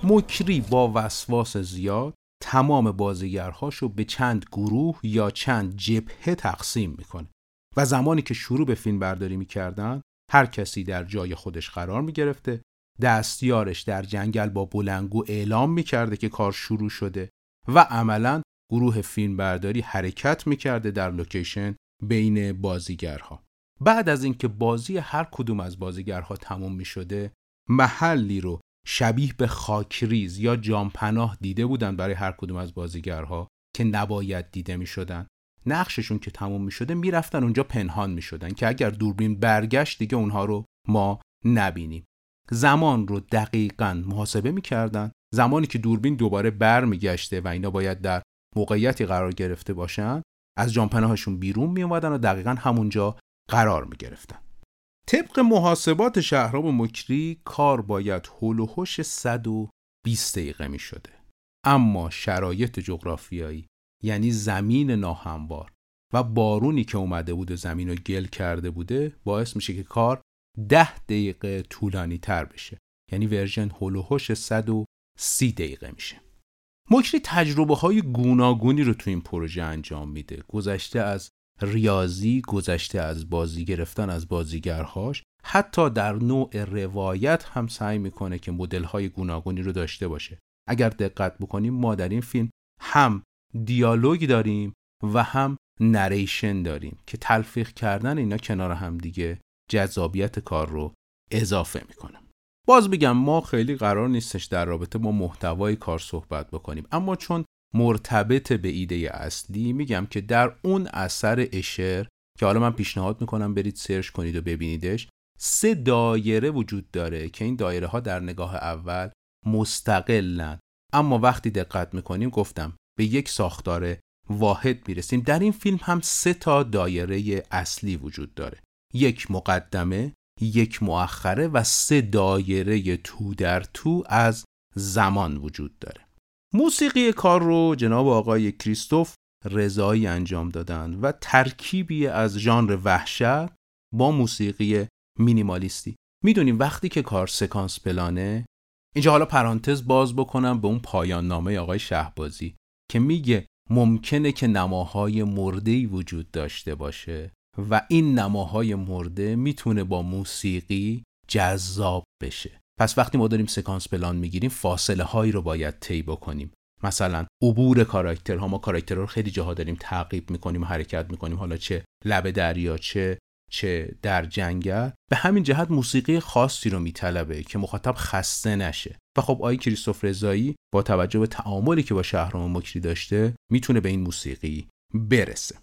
مکری 0.02 0.60
با 0.60 0.92
وسواس 0.94 1.56
زیاد 1.56 2.14
تمام 2.42 2.92
بازیگرهاشو 2.92 3.88
به 3.88 4.04
چند 4.04 4.44
گروه 4.52 5.00
یا 5.02 5.30
چند 5.30 5.76
جبهه 5.76 6.34
تقسیم 6.34 6.94
می‌کنه 6.98 7.28
و 7.76 7.84
زمانی 7.84 8.22
که 8.22 8.34
شروع 8.34 8.66
به 8.66 8.74
فیلم 8.74 8.98
برداری 8.98 9.36
می‌کردن 9.36 10.00
هر 10.32 10.46
کسی 10.46 10.84
در 10.84 11.04
جای 11.04 11.34
خودش 11.34 11.70
قرار 11.70 12.02
می‌گرفته 12.02 12.62
دستیارش 13.02 13.82
در 13.82 14.02
جنگل 14.02 14.48
با 14.48 14.64
بلنگو 14.64 15.24
اعلام 15.28 15.72
می‌کرده 15.72 16.16
که 16.16 16.28
کار 16.28 16.52
شروع 16.52 16.90
شده 16.90 17.30
و 17.68 17.78
عملا 17.78 18.42
گروه 18.72 19.02
فیلم 19.02 19.36
برداری 19.36 19.80
حرکت 19.80 20.46
می‌کرده 20.46 20.90
در 20.90 21.10
لوکیشن 21.10 21.76
بین 22.02 22.52
بازیگرها. 22.52 23.43
بعد 23.84 24.08
از 24.08 24.24
اینکه 24.24 24.48
بازی 24.48 24.98
هر 24.98 25.28
کدوم 25.32 25.60
از 25.60 25.78
بازیگرها 25.78 26.36
تموم 26.36 26.74
می 26.74 26.84
شده 26.84 27.32
محلی 27.68 28.40
رو 28.40 28.60
شبیه 28.86 29.32
به 29.38 29.46
خاکریز 29.46 30.38
یا 30.38 30.56
جامپناه 30.56 31.36
دیده 31.40 31.66
بودن 31.66 31.96
برای 31.96 32.14
هر 32.14 32.32
کدوم 32.32 32.56
از 32.56 32.74
بازیگرها 32.74 33.48
که 33.76 33.84
نباید 33.84 34.50
دیده 34.50 34.76
می 34.76 34.86
شدن 34.86 35.26
نقششون 35.66 36.18
که 36.18 36.30
تموم 36.30 36.64
می 36.64 36.70
شده 36.70 36.94
می 36.94 37.10
رفتن 37.10 37.42
اونجا 37.42 37.64
پنهان 37.64 38.10
می 38.10 38.22
شدن 38.22 38.50
که 38.50 38.68
اگر 38.68 38.90
دوربین 38.90 39.40
برگشت 39.40 39.98
دیگه 39.98 40.16
اونها 40.16 40.44
رو 40.44 40.64
ما 40.88 41.20
نبینیم. 41.44 42.04
زمان 42.50 43.08
رو 43.08 43.20
دقیقا 43.20 44.02
محاسبه 44.06 44.52
می 44.52 44.60
کردن 44.60 45.10
زمانی 45.34 45.66
که 45.66 45.78
دوربین 45.78 46.14
دوباره 46.14 46.50
بر 46.50 46.84
می 46.84 46.98
گشته 46.98 47.40
و 47.40 47.48
اینا 47.48 47.70
باید 47.70 48.00
در 48.00 48.22
موقعیتی 48.56 49.06
قرار 49.06 49.32
گرفته 49.32 49.74
باشن 49.74 50.22
از 50.58 50.72
جامپناهشون 50.72 51.38
بیرون 51.38 51.70
می 51.70 51.82
اومدن 51.82 52.12
و 52.12 52.18
دقیقا 52.18 52.50
همونجا 52.50 53.16
قرار 53.50 53.84
می 53.84 53.96
گرفتن. 53.96 54.38
طبق 55.06 55.40
محاسبات 55.40 56.20
شهرام 56.20 56.82
مکری 56.82 57.40
کار 57.44 57.82
باید 57.82 58.26
هول 58.26 58.58
و 58.58 58.66
هوش 58.66 59.02
120 59.02 60.38
دقیقه 60.38 60.68
می 60.68 60.78
شده. 60.78 61.10
اما 61.64 62.10
شرایط 62.10 62.80
جغرافیایی 62.80 63.66
یعنی 64.02 64.30
زمین 64.30 64.90
ناهموار 64.90 65.72
و 66.12 66.22
بارونی 66.22 66.84
که 66.84 66.98
اومده 66.98 67.34
بود 67.34 67.50
و 67.50 67.56
زمین 67.56 67.88
رو 67.88 67.94
گل 67.94 68.24
کرده 68.24 68.70
بوده 68.70 69.16
باعث 69.24 69.56
میشه 69.56 69.74
که 69.74 69.82
کار 69.82 70.22
ده 70.68 70.98
دقیقه 70.98 71.62
طولانی 71.62 72.18
تر 72.18 72.44
بشه 72.44 72.78
یعنی 73.12 73.26
ورژن 73.26 73.70
هول 73.70 73.96
و 73.96 74.02
هوش 74.02 74.32
130 74.32 75.52
دقیقه 75.52 75.90
میشه 75.90 76.20
مکری 76.90 77.20
تجربه 77.24 77.76
های 77.76 78.02
گوناگونی 78.02 78.82
رو 78.82 78.94
تو 78.94 79.10
این 79.10 79.20
پروژه 79.20 79.62
انجام 79.62 80.10
میده 80.10 80.42
گذشته 80.48 81.00
از 81.00 81.30
ریاضی 81.60 82.40
گذشته 82.40 83.00
از 83.00 83.30
بازی 83.30 83.64
گرفتن 83.64 84.10
از 84.10 84.28
بازیگرهاش 84.28 85.22
حتی 85.44 85.90
در 85.90 86.12
نوع 86.12 86.64
روایت 86.64 87.44
هم 87.44 87.66
سعی 87.66 87.98
می‌کنه 87.98 88.38
که 88.38 88.52
مدل‌های 88.52 89.08
گوناگونی 89.08 89.62
رو 89.62 89.72
داشته 89.72 90.08
باشه. 90.08 90.38
اگر 90.68 90.88
دقت 90.88 91.38
بکنیم 91.38 91.74
ما 91.74 91.94
در 91.94 92.08
این 92.08 92.20
فیلم 92.20 92.50
هم 92.80 93.22
دیالوگ 93.64 94.28
داریم 94.28 94.72
و 95.02 95.22
هم 95.22 95.56
نریشن 95.80 96.62
داریم 96.62 96.98
که 97.06 97.16
تلفیق 97.16 97.68
کردن 97.68 98.18
اینا 98.18 98.36
کنار 98.36 98.70
هم 98.70 98.98
دیگه 98.98 99.40
جذابیت 99.70 100.38
کار 100.38 100.68
رو 100.68 100.94
اضافه 101.30 101.84
می‌کنه. 101.88 102.18
باز 102.66 102.90
بگم 102.90 103.12
ما 103.12 103.40
خیلی 103.40 103.76
قرار 103.76 104.08
نیستش 104.08 104.44
در 104.44 104.64
رابطه 104.64 104.98
با 104.98 105.12
محتوای 105.12 105.76
کار 105.76 105.98
صحبت 105.98 106.50
بکنیم. 106.50 106.86
اما 106.92 107.16
چون 107.16 107.44
مرتبط 107.74 108.52
به 108.52 108.68
ایده 108.68 109.10
اصلی 109.14 109.72
میگم 109.72 110.06
که 110.10 110.20
در 110.20 110.56
اون 110.62 110.86
اثر 110.86 111.48
اشر 111.52 112.06
که 112.38 112.46
حالا 112.46 112.60
من 112.60 112.72
پیشنهاد 112.72 113.20
می‌کنم 113.20 113.54
برید 113.54 113.76
سرچ 113.76 114.08
کنید 114.08 114.36
و 114.36 114.42
ببینیدش 114.42 115.08
سه 115.38 115.74
دایره 115.74 116.50
وجود 116.50 116.90
داره 116.90 117.28
که 117.28 117.44
این 117.44 117.56
دایره 117.56 117.86
ها 117.86 118.00
در 118.00 118.20
نگاه 118.20 118.54
اول 118.56 119.08
مستقلن. 119.46 120.58
اما 120.92 121.18
وقتی 121.18 121.50
دقت 121.50 121.94
می‌کنیم 121.94 122.30
گفتم 122.30 122.72
به 122.98 123.04
یک 123.04 123.28
ساختار 123.28 123.96
واحد 124.30 124.88
می‌رسیم. 124.88 125.20
در 125.20 125.38
این 125.38 125.52
فیلم 125.52 125.78
هم 125.82 126.00
سه 126.00 126.34
تا 126.34 126.62
دایره 126.62 127.42
اصلی 127.50 127.96
وجود 127.96 128.34
داره. 128.34 128.60
یک 128.94 129.30
مقدمه 129.30 130.12
یک 130.40 130.82
مؤخره 130.82 131.48
و 131.48 131.64
سه 131.64 132.00
دایره 132.00 132.96
تو 132.96 133.34
در 133.34 133.60
تو 133.60 134.04
از 134.06 134.44
زمان 134.74 135.36
وجود 135.36 135.78
داره. 135.78 136.04
موسیقی 136.56 137.12
کار 137.12 137.42
رو 137.42 137.74
جناب 137.78 138.08
آقای 138.08 138.52
کریستوف 138.52 139.14
رضایی 139.44 140.06
انجام 140.06 140.48
دادن 140.48 140.94
و 140.94 141.12
ترکیبی 141.12 142.06
از 142.06 142.38
ژانر 142.38 142.78
وحشت 142.84 143.48
با 143.94 144.10
موسیقی 144.10 144.86
مینیمالیستی. 145.18 145.96
می‌دونیم 146.24 146.58
وقتی 146.58 146.88
که 146.88 147.02
کار 147.02 147.26
سکانس 147.26 147.80
پلانه 147.80 148.46
اینجا 148.94 149.10
حالا 149.10 149.24
پرانتز 149.24 149.86
باز 149.86 150.16
بکنم 150.16 150.60
به 150.60 150.68
اون 150.68 150.78
پایان 150.78 151.26
نامه 151.26 151.58
آقای 151.58 151.78
شهبازی 151.78 152.56
که 152.90 152.98
میگه 152.98 153.46
ممکنه 153.70 154.32
که 154.32 154.46
نماهای 154.46 155.22
مرده 155.22 155.86
وجود 155.86 156.30
داشته 156.30 156.74
باشه 156.74 157.32
و 157.70 157.86
این 157.88 158.18
نماهای 158.18 158.74
مرده 158.74 159.36
می‌تونه 159.36 159.84
با 159.84 160.02
موسیقی 160.02 161.04
جذاب 161.28 162.04
بشه. 162.22 162.60
پس 162.80 162.98
وقتی 162.98 163.18
ما 163.18 163.28
داریم 163.28 163.46
سکانس 163.46 163.88
پلان 163.88 164.16
می‌گیریم 164.16 164.50
فاصله 164.50 165.04
هایی 165.04 165.32
رو 165.32 165.42
باید 165.42 165.78
طی 165.78 166.02
بکنیم. 166.02 166.52
مثلا 166.82 167.26
عبور 167.42 167.84
کاراکترها 167.84 168.48
ما 168.48 168.58
کاراکترها 168.58 169.00
رو 169.00 169.06
خیلی 169.06 169.30
جاها 169.30 169.54
داریم 169.54 169.76
تعقیب 169.80 170.30
می‌کنیم 170.30 170.64
حرکت 170.64 171.10
می‌کنیم. 171.10 171.36
حالا 171.36 171.56
چه 171.56 171.84
لب 172.04 172.30
دریا 172.30 172.78
چه 172.78 173.18
چه 173.50 173.94
در 174.02 174.24
جنگل. 174.24 174.90
به 175.10 175.16
همین 175.16 175.42
جهت 175.42 175.70
موسیقی 175.70 176.20
خاصی 176.20 176.70
رو 176.70 176.78
میطلبه 176.80 177.42
که 177.42 177.58
مخاطب 177.58 177.94
خسته 177.96 178.56
نشه. 178.56 178.98
و 179.18 179.20
خب 179.20 179.32
آقای 179.32 179.56
کریستوف 179.56 180.04
رضایی 180.04 180.56
با 180.72 180.82
توجه 180.82 181.18
به 181.18 181.26
تعاملی 181.26 181.82
که 181.82 181.94
با 181.94 182.02
شهرام 182.02 182.56
مکری 182.56 182.80
داشته 182.80 183.34
می‌تونه 183.50 183.80
به 183.80 183.88
این 183.88 184.00
موسیقی 184.00 184.68
برسه. 184.94 185.56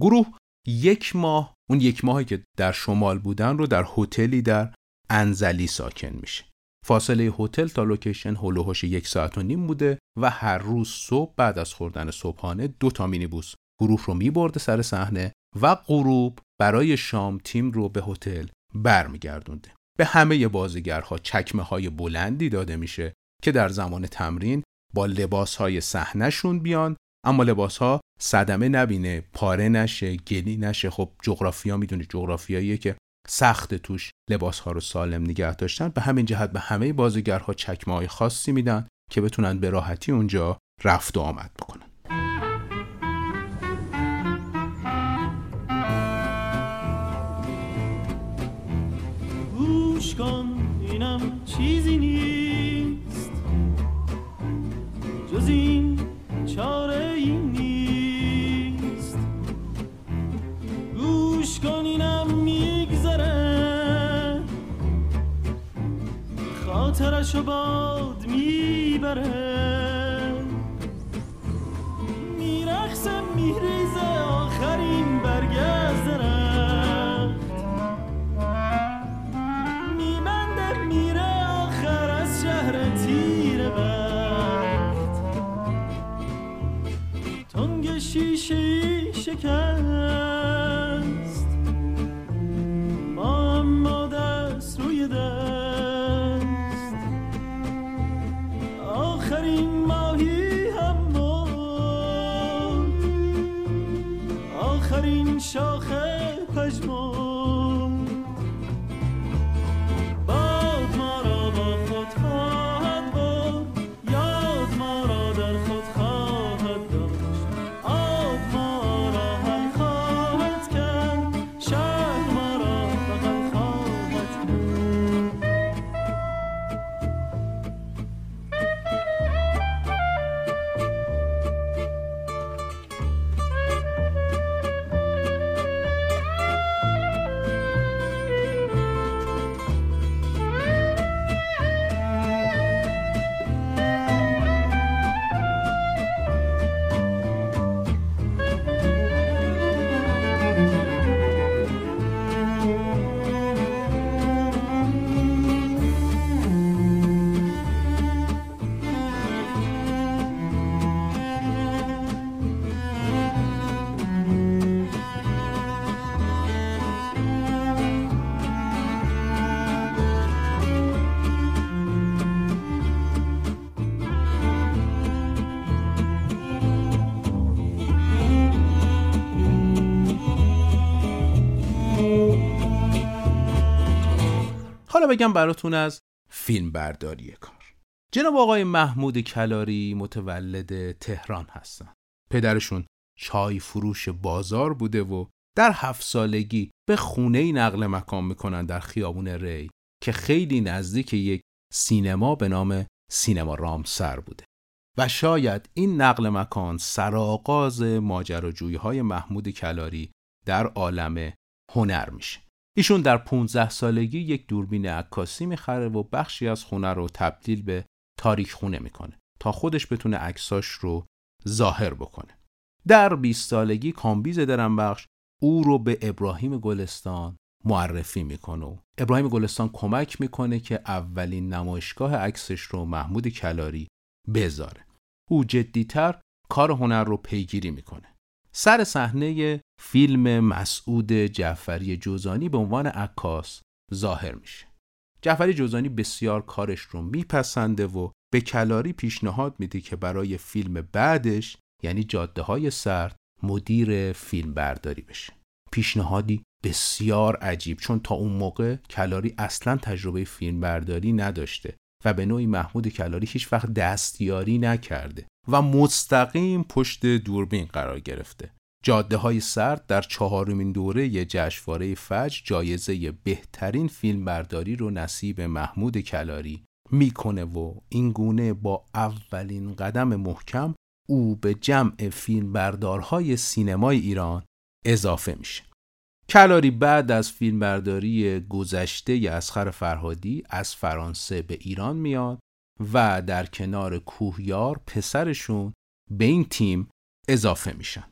گروه 0.00 0.26
یک 0.66 1.16
ماه 1.16 1.54
اون 1.70 1.80
یک 1.80 2.04
ماهی 2.04 2.24
که 2.24 2.42
در 2.56 2.72
شمال 2.72 3.18
بودن 3.18 3.58
رو 3.58 3.66
در 3.66 3.86
هتلی 3.96 4.42
در 4.42 4.74
انزلی 5.10 5.66
ساکن 5.66 6.18
میشه. 6.20 6.44
فاصله 6.86 7.34
هتل 7.38 7.68
تا 7.68 7.84
لوکیشن 7.84 8.36
هلوهوش 8.36 8.84
یک 8.84 9.08
ساعت 9.08 9.38
و 9.38 9.42
نیم 9.42 9.66
بوده 9.66 9.98
و 10.20 10.30
هر 10.30 10.58
روز 10.58 10.88
صبح 10.88 11.32
بعد 11.36 11.58
از 11.58 11.74
خوردن 11.74 12.10
صبحانه 12.10 12.66
دو 12.66 12.90
تا 12.90 13.06
مینیبوس. 13.06 13.54
گروه 13.80 14.04
رو 14.04 14.14
میبرده 14.14 14.60
سر 14.60 14.82
صحنه 14.82 15.32
و 15.60 15.74
غروب 15.74 16.38
برای 16.60 16.96
شام 16.96 17.38
تیم 17.38 17.70
رو 17.70 17.88
به 17.88 18.02
هتل 18.02 18.46
برمیگردونده 18.74 19.70
به 19.98 20.04
همه 20.04 20.48
بازیگرها 20.48 21.18
چکمه 21.18 21.62
های 21.62 21.88
بلندی 21.88 22.48
داده 22.48 22.76
میشه 22.76 23.12
که 23.42 23.52
در 23.52 23.68
زمان 23.68 24.06
تمرین 24.06 24.62
با 24.94 25.06
لباس 25.06 25.56
های 25.56 25.80
صحنهشون 25.80 26.58
بیان 26.58 26.96
اما 27.24 27.42
لباس 27.42 27.78
ها 27.78 28.00
صدمه 28.20 28.68
نبینه 28.68 29.20
پاره 29.32 29.68
نشه 29.68 30.16
گلی 30.16 30.56
نشه. 30.56 30.90
خب 30.90 31.10
جغرافیا 31.22 31.76
می‌دونید 31.76 32.08
جغرافیاییه 32.10 32.76
که 32.76 32.96
سخت 33.28 33.74
توش 33.74 34.10
لباس 34.30 34.58
ها 34.58 34.72
رو 34.72 34.80
سالم 34.80 35.22
نگه 35.22 35.54
داشتن. 35.54 35.88
به 35.88 36.00
همین 36.00 36.26
جهت 36.26 36.52
به 36.52 36.60
همه 36.60 36.92
بازیگرها 36.92 37.54
چکمه 37.54 37.94
های 37.94 38.06
خاصی 38.06 38.52
میدن 38.52 38.86
که 39.10 39.20
بتونن 39.20 39.58
به 39.58 39.70
راحتی 39.70 40.12
اونجا 40.12 40.58
رفت 40.84 41.16
و 41.16 41.20
آمد 41.20 41.50
بکنن. 41.58 41.86
گوش 49.56 50.14
کن 50.14 50.78
اینم 50.80 51.44
چیزی 51.44 51.98
نیست. 51.98 53.32
جز 55.32 55.48
این 55.48 56.00
چاره 56.46 57.01
خاطرشو 67.22 67.42
باد 67.42 68.26
می‌بره. 68.26 69.22
میرخصه 72.38 73.20
میریزه 73.36 74.22
آخرین 74.28 75.11
More. 106.80 107.01
حالا 185.02 185.14
بگم 185.14 185.32
براتون 185.32 185.74
از 185.74 186.00
فیلم 186.30 186.72
برداری 186.72 187.32
کار. 187.32 187.74
جناب 188.12 188.36
آقای 188.36 188.64
محمود 188.64 189.18
کلاری 189.18 189.94
متولد 189.94 190.92
تهران 190.92 191.46
هستن. 191.50 191.92
پدرشون 192.30 192.86
چای 193.18 193.58
فروش 193.58 194.08
بازار 194.08 194.74
بوده 194.74 195.02
و 195.02 195.26
در 195.56 195.72
هفت 195.74 196.02
سالگی 196.02 196.70
به 196.88 196.96
خونه 196.96 197.52
نقل 197.52 197.86
مکان 197.86 198.24
می‌کنن 198.24 198.66
در 198.66 198.80
خیابون 198.80 199.28
ری 199.28 199.70
که 200.02 200.12
خیلی 200.12 200.60
نزدیک 200.60 201.14
یک 201.14 201.42
سینما 201.72 202.34
به 202.34 202.48
نام 202.48 202.86
سینما 203.10 203.54
رامسر 203.54 204.20
بوده. 204.20 204.44
و 204.98 205.08
شاید 205.08 205.68
این 205.74 206.00
نقل 206.00 206.28
مکان 206.28 206.78
سرآغاز 206.78 207.82
ماجراجویی 207.82 208.76
های 208.76 209.02
محمود 209.02 209.48
کلاری 209.48 210.12
در 210.46 210.66
عالم 210.66 211.32
هنر 211.72 212.10
میشه. 212.10 212.40
ایشون 212.76 213.00
در 213.00 213.16
15 213.16 213.70
سالگی 213.70 214.18
یک 214.18 214.46
دوربین 214.46 214.86
عکاسی 214.86 215.46
می‌خره 215.46 215.88
و 215.88 216.02
بخشی 216.02 216.48
از 216.48 216.64
خونه 216.64 216.92
رو 216.92 217.08
تبدیل 217.14 217.62
به 217.62 217.84
تاریک 218.18 218.52
خونه 218.52 218.78
می‌کنه 218.78 219.18
تا 219.40 219.52
خودش 219.52 219.92
بتونه 219.92 220.16
عکساش 220.16 220.66
رو 220.66 221.06
ظاهر 221.48 221.94
بکنه. 221.94 222.38
در 222.88 223.14
20 223.14 223.48
سالگی 223.50 223.92
کامبیز 223.92 224.38
درنبخش 224.38 225.06
او 225.42 225.62
رو 225.62 225.78
به 225.78 225.98
ابراهیم 226.02 226.58
گلستان 226.58 227.36
معرفی 227.64 228.22
می‌کنه 228.22 228.78
ابراهیم 228.98 229.28
گلستان 229.28 229.70
کمک 229.72 230.20
می‌کنه 230.20 230.60
که 230.60 230.80
اولین 230.86 231.52
نمایشگاه 231.52 232.16
عکسش 232.16 232.60
رو 232.60 232.84
محمود 232.84 233.28
کلاری 233.28 233.88
بذاره. 234.34 234.86
او 235.30 235.44
جدیتر 235.44 236.20
کار 236.48 236.70
هنر 236.70 237.04
رو 237.04 237.16
پیگیری 237.16 237.70
می‌کنه. 237.70 238.14
سر 238.52 238.84
صحنه 238.84 239.60
فیلم 239.82 240.40
مسعود 240.40 241.12
جعفری 241.12 241.96
جوزانی 241.96 242.48
به 242.48 242.58
عنوان 242.58 242.86
عکاس 242.86 243.62
ظاهر 243.94 244.34
میشه. 244.34 244.66
جعفری 245.22 245.54
جوزانی 245.54 245.88
بسیار 245.88 246.42
کارش 246.42 246.80
رو 246.80 247.02
میپسنده 247.02 247.86
و 247.86 248.10
به 248.32 248.40
کلاری 248.40 248.92
پیشنهاد 248.92 249.54
میده 249.58 249.80
که 249.80 249.96
برای 249.96 250.38
فیلم 250.38 250.88
بعدش 250.92 251.56
یعنی 251.82 252.04
جاده 252.04 252.42
های 252.42 252.70
سرد 252.70 253.16
مدیر 253.42 254.12
فیلم 254.12 254.54
برداری 254.54 255.02
بشه 255.02 255.32
پیشنهادی 255.72 256.42
بسیار 256.64 257.36
عجیب 257.36 257.78
چون 257.78 258.00
تا 258.00 258.14
اون 258.14 258.32
موقع 258.32 258.76
کلاری 258.76 259.34
اصلا 259.38 259.76
تجربه 259.76 260.24
فیلم 260.24 260.60
برداری 260.60 261.12
نداشته 261.12 261.76
و 262.04 262.14
به 262.14 262.26
نوعی 262.26 262.46
محمود 262.46 262.88
کلاری 262.88 263.26
هیچ 263.26 263.52
وقت 263.52 263.74
دستیاری 263.74 264.58
نکرده 264.58 265.26
و 265.48 265.62
مستقیم 265.62 266.62
پشت 266.62 267.06
دوربین 267.06 267.64
قرار 267.64 268.00
گرفته 268.00 268.50
جاده 268.82 269.16
های 269.16 269.40
سرد 269.40 269.86
در 269.86 270.02
چهارمین 270.02 270.72
دوره 270.72 271.24
جشنواره 271.24 271.94
فجر 271.94 272.40
جایزه 272.44 273.12
بهترین 273.12 273.88
فیلم 273.88 274.24
برداری 274.24 274.76
رو 274.76 274.90
نصیب 274.90 275.40
محمود 275.40 275.98
کلاری 275.98 276.64
می‌کنه 276.90 277.44
و 277.44 277.74
این 277.88 278.12
گونه 278.12 278.52
با 278.52 278.84
اولین 278.94 279.74
قدم 279.74 280.16
محکم 280.16 280.74
او 281.08 281.36
به 281.36 281.54
جمع 281.54 282.08
فیلم 282.08 282.52
بردارهای 282.52 283.36
سینمای 283.36 283.98
ایران 283.98 284.42
اضافه 284.84 285.34
میشه. 285.34 285.62
کلاری 286.28 286.70
بعد 286.70 287.10
از 287.10 287.32
فیلمبرداری 287.32 288.40
گذشته 288.40 289.12
اسخر 289.12 289.70
فرهادی 289.70 290.42
از 290.50 290.74
فرانسه 290.74 291.42
به 291.42 291.58
ایران 291.60 291.96
میاد 291.96 292.38
و 292.92 293.22
در 293.22 293.46
کنار 293.46 293.98
کوهیار 293.98 294.80
پسرشون 294.86 295.72
به 296.10 296.24
این 296.24 296.44
تیم 296.44 296.88
اضافه 297.28 297.72
میشن. 297.72 298.11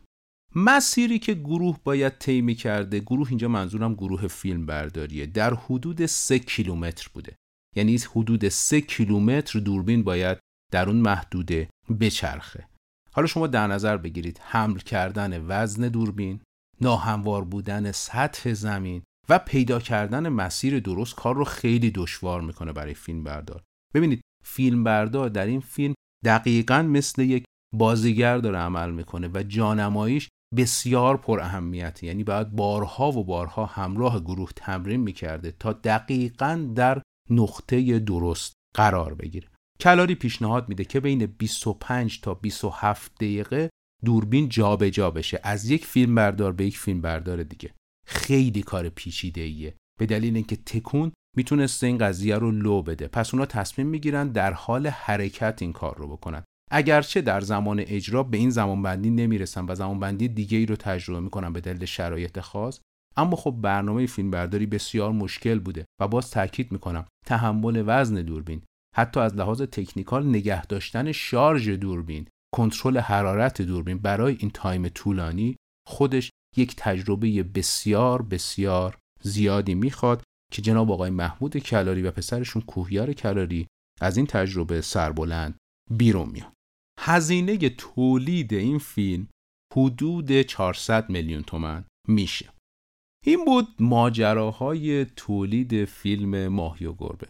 مسیری 0.55 1.19
که 1.19 1.35
گروه 1.35 1.79
باید 1.85 2.19
طی 2.19 2.55
کرده 2.55 3.01
گروه 3.01 3.29
اینجا 3.29 3.49
منظورم 3.49 3.95
گروه 3.95 4.29
فیلم 4.29 4.67
برداریه. 4.67 5.27
در 5.27 5.55
حدود 5.55 6.07
سه 6.07 6.39
کیلومتر 6.39 7.09
بوده. 7.15 7.37
یعنی 7.77 7.99
حدود 8.11 8.49
سه 8.49 8.81
کیلومتر 8.81 9.59
دوربین 9.59 10.03
باید 10.03 10.39
در 10.73 10.89
اون 10.89 10.97
محدوده 10.97 11.71
بچرخه. 12.01 12.69
حالا 13.13 13.27
شما 13.27 13.47
در 13.47 13.67
نظر 13.67 13.97
بگیرید 13.97 14.41
حمل 14.43 14.79
کردن 14.79 15.47
وزن 15.47 15.89
دوربین 15.89 16.41
ناهموار 16.81 17.45
بودن 17.45 17.93
سطح 17.93 18.53
زمین 18.53 19.03
و 19.29 19.39
پیدا 19.39 19.81
کردن 19.81 20.29
مسیر 20.29 20.81
درست 20.81 21.15
کار 21.15 21.35
رو 21.35 21.45
خیلی 21.45 21.91
دشوار 21.91 22.41
می‌کنه 22.41 22.73
برای 22.73 22.95
فیلم 22.95 23.25
بردار. 23.25 23.63
ببینید 23.95 24.21
فیلم 24.45 24.85
بردار 24.85 25.29
در 25.29 25.47
این 25.47 25.61
فیلم 25.61 25.95
دقیقا 26.25 26.83
مثل 26.83 27.23
یک 27.23 27.45
بازیگر 27.75 28.39
داره 28.39 28.59
عمل 28.59 28.91
می‌کنه 28.91 29.31
و 29.35 29.43
جانماییش 29.43 30.29
بسیار 30.57 31.17
پر 31.17 31.41
اهمیته. 31.41 32.07
یعنی 32.07 32.25
باید 32.25 32.51
بارها 32.51 33.13
و 33.13 33.25
بارها 33.25 33.67
همراه 33.67 34.21
گروه 34.21 34.51
تمرین 34.57 35.01
می‌کرده 35.01 35.53
تا 35.53 35.73
دقیقا 35.73 36.73
در 36.75 37.03
نقطه 37.31 37.99
درست 37.99 38.55
قرار 38.75 39.15
بگیره. 39.15 39.49
کلاری 39.81 40.15
پیشنهاد 40.15 40.69
میده 40.69 40.85
که 40.85 41.01
بین 41.01 41.27
25 41.27 42.21
تا 42.21 42.35
27 42.35 43.15
دقیقه 43.15 43.71
دوربین 44.05 44.49
جابجا 44.49 44.91
جا 44.91 45.11
بشه. 45.11 45.41
از 45.43 45.71
یک 45.71 45.87
فیلم 45.87 46.15
بردار 46.15 46.53
به 46.53 46.67
یک 46.67 46.79
فیلم 46.79 47.01
بردار 47.01 47.43
دیگه. 47.43 47.75
خیلی 48.07 48.63
کار 48.63 48.89
پیچیده 48.89 49.41
ایه 49.41 49.75
به 49.99 50.07
دلیل 50.07 50.35
اینکه 50.35 50.57
تکون 50.57 51.13
می‌تونسته 51.37 51.87
این 51.87 51.99
قضیه 51.99 52.37
رو 52.37 52.51
لو 52.51 52.83
بده. 52.83 53.09
پس 53.09 53.35
اونا 53.35 53.47
تصمیم 53.47 53.87
می‌گیرن 53.87 54.29
در 54.29 54.53
حال 54.53 54.87
حرکت 54.87 55.59
این 55.63 55.73
کار 55.73 55.97
رو 55.97 56.09
بکنن. 56.09 56.45
اگرچه 56.71 57.21
در 57.21 57.41
زمان 57.41 57.81
اجرا 57.87 58.23
به 58.23 58.39
این 58.39 58.51
زمان 58.51 58.83
بندی 58.83 59.11
نمی‌رسن 59.11 59.67
و 59.69 59.75
زمان 59.75 60.01
بندی 60.01 60.29
دیگه 60.29 60.59
ای 60.59 60.67
رو 60.67 60.77
تجربه 60.77 61.21
می‌کنن 61.21 61.53
به 61.53 61.61
دلیل 61.61 61.85
شرایط 61.85 62.41
خاص 62.41 62.81
اما 63.17 63.37
خب 63.37 63.51
برنامه 63.51 64.07
فیلم 64.07 64.31
برداری 64.31 64.67
بسیار 64.67 65.13
مشکل 65.13 65.59
بوده 65.59 65.85
و 66.01 66.09
باز 66.09 66.31
تاکید 66.31 66.73
می‌کنم 66.73 67.05
تحمل 67.27 67.83
وزن 67.87 68.23
دوربین 68.23 68.63
حتی 68.97 69.21
از 69.21 69.35
لحاظ 69.35 69.63
technical 69.63 70.27
نگه 70.27 70.67
داشتن 70.67 71.13
شارژ 71.13 71.69
دوربین 71.69 72.27
کنترل 72.55 72.99
حرارت 72.99 73.63
دوربین 73.63 73.99
برای 73.99 74.37
این 74.41 74.51
time 74.51 74.89
طولانی 74.89 75.57
خودش 75.89 76.31
یک 76.57 76.75
تجربه 76.77 77.43
بسیار 77.43 78.23
بسیار 78.23 78.99
زیادی 79.23 79.75
می‌خواد 79.75 80.23
که 80.53 80.63
جناب 80.63 80.93
آقای 80.93 81.11
محمود 81.11 81.57
کلاری 81.57 82.03
و 82.03 82.11
پسرشون 82.11 82.63
کوهیار 82.63 83.13
کلاری 83.13 83.67
از 84.01 84.17
این 84.17 84.27
تجربه 84.27 84.81
سربلند 84.81 85.57
بیرون 85.91 86.29
میاد 86.29 86.53
هزینه 87.03 87.69
تولید 87.69 88.55
این 88.55 88.79
فیلم 88.79 89.29
حدود 89.77 90.43
400 90.43 91.11
میلیون 91.11 91.43
تومن 91.43 91.85
میشه. 92.09 92.53
این 93.27 93.45
بود 93.45 93.69
ماجراهای 93.81 95.05
تولید 95.05 95.85
فیلم 95.85 96.49
ماهی 96.49 96.87
و 96.87 96.93
گربه. 96.93 97.29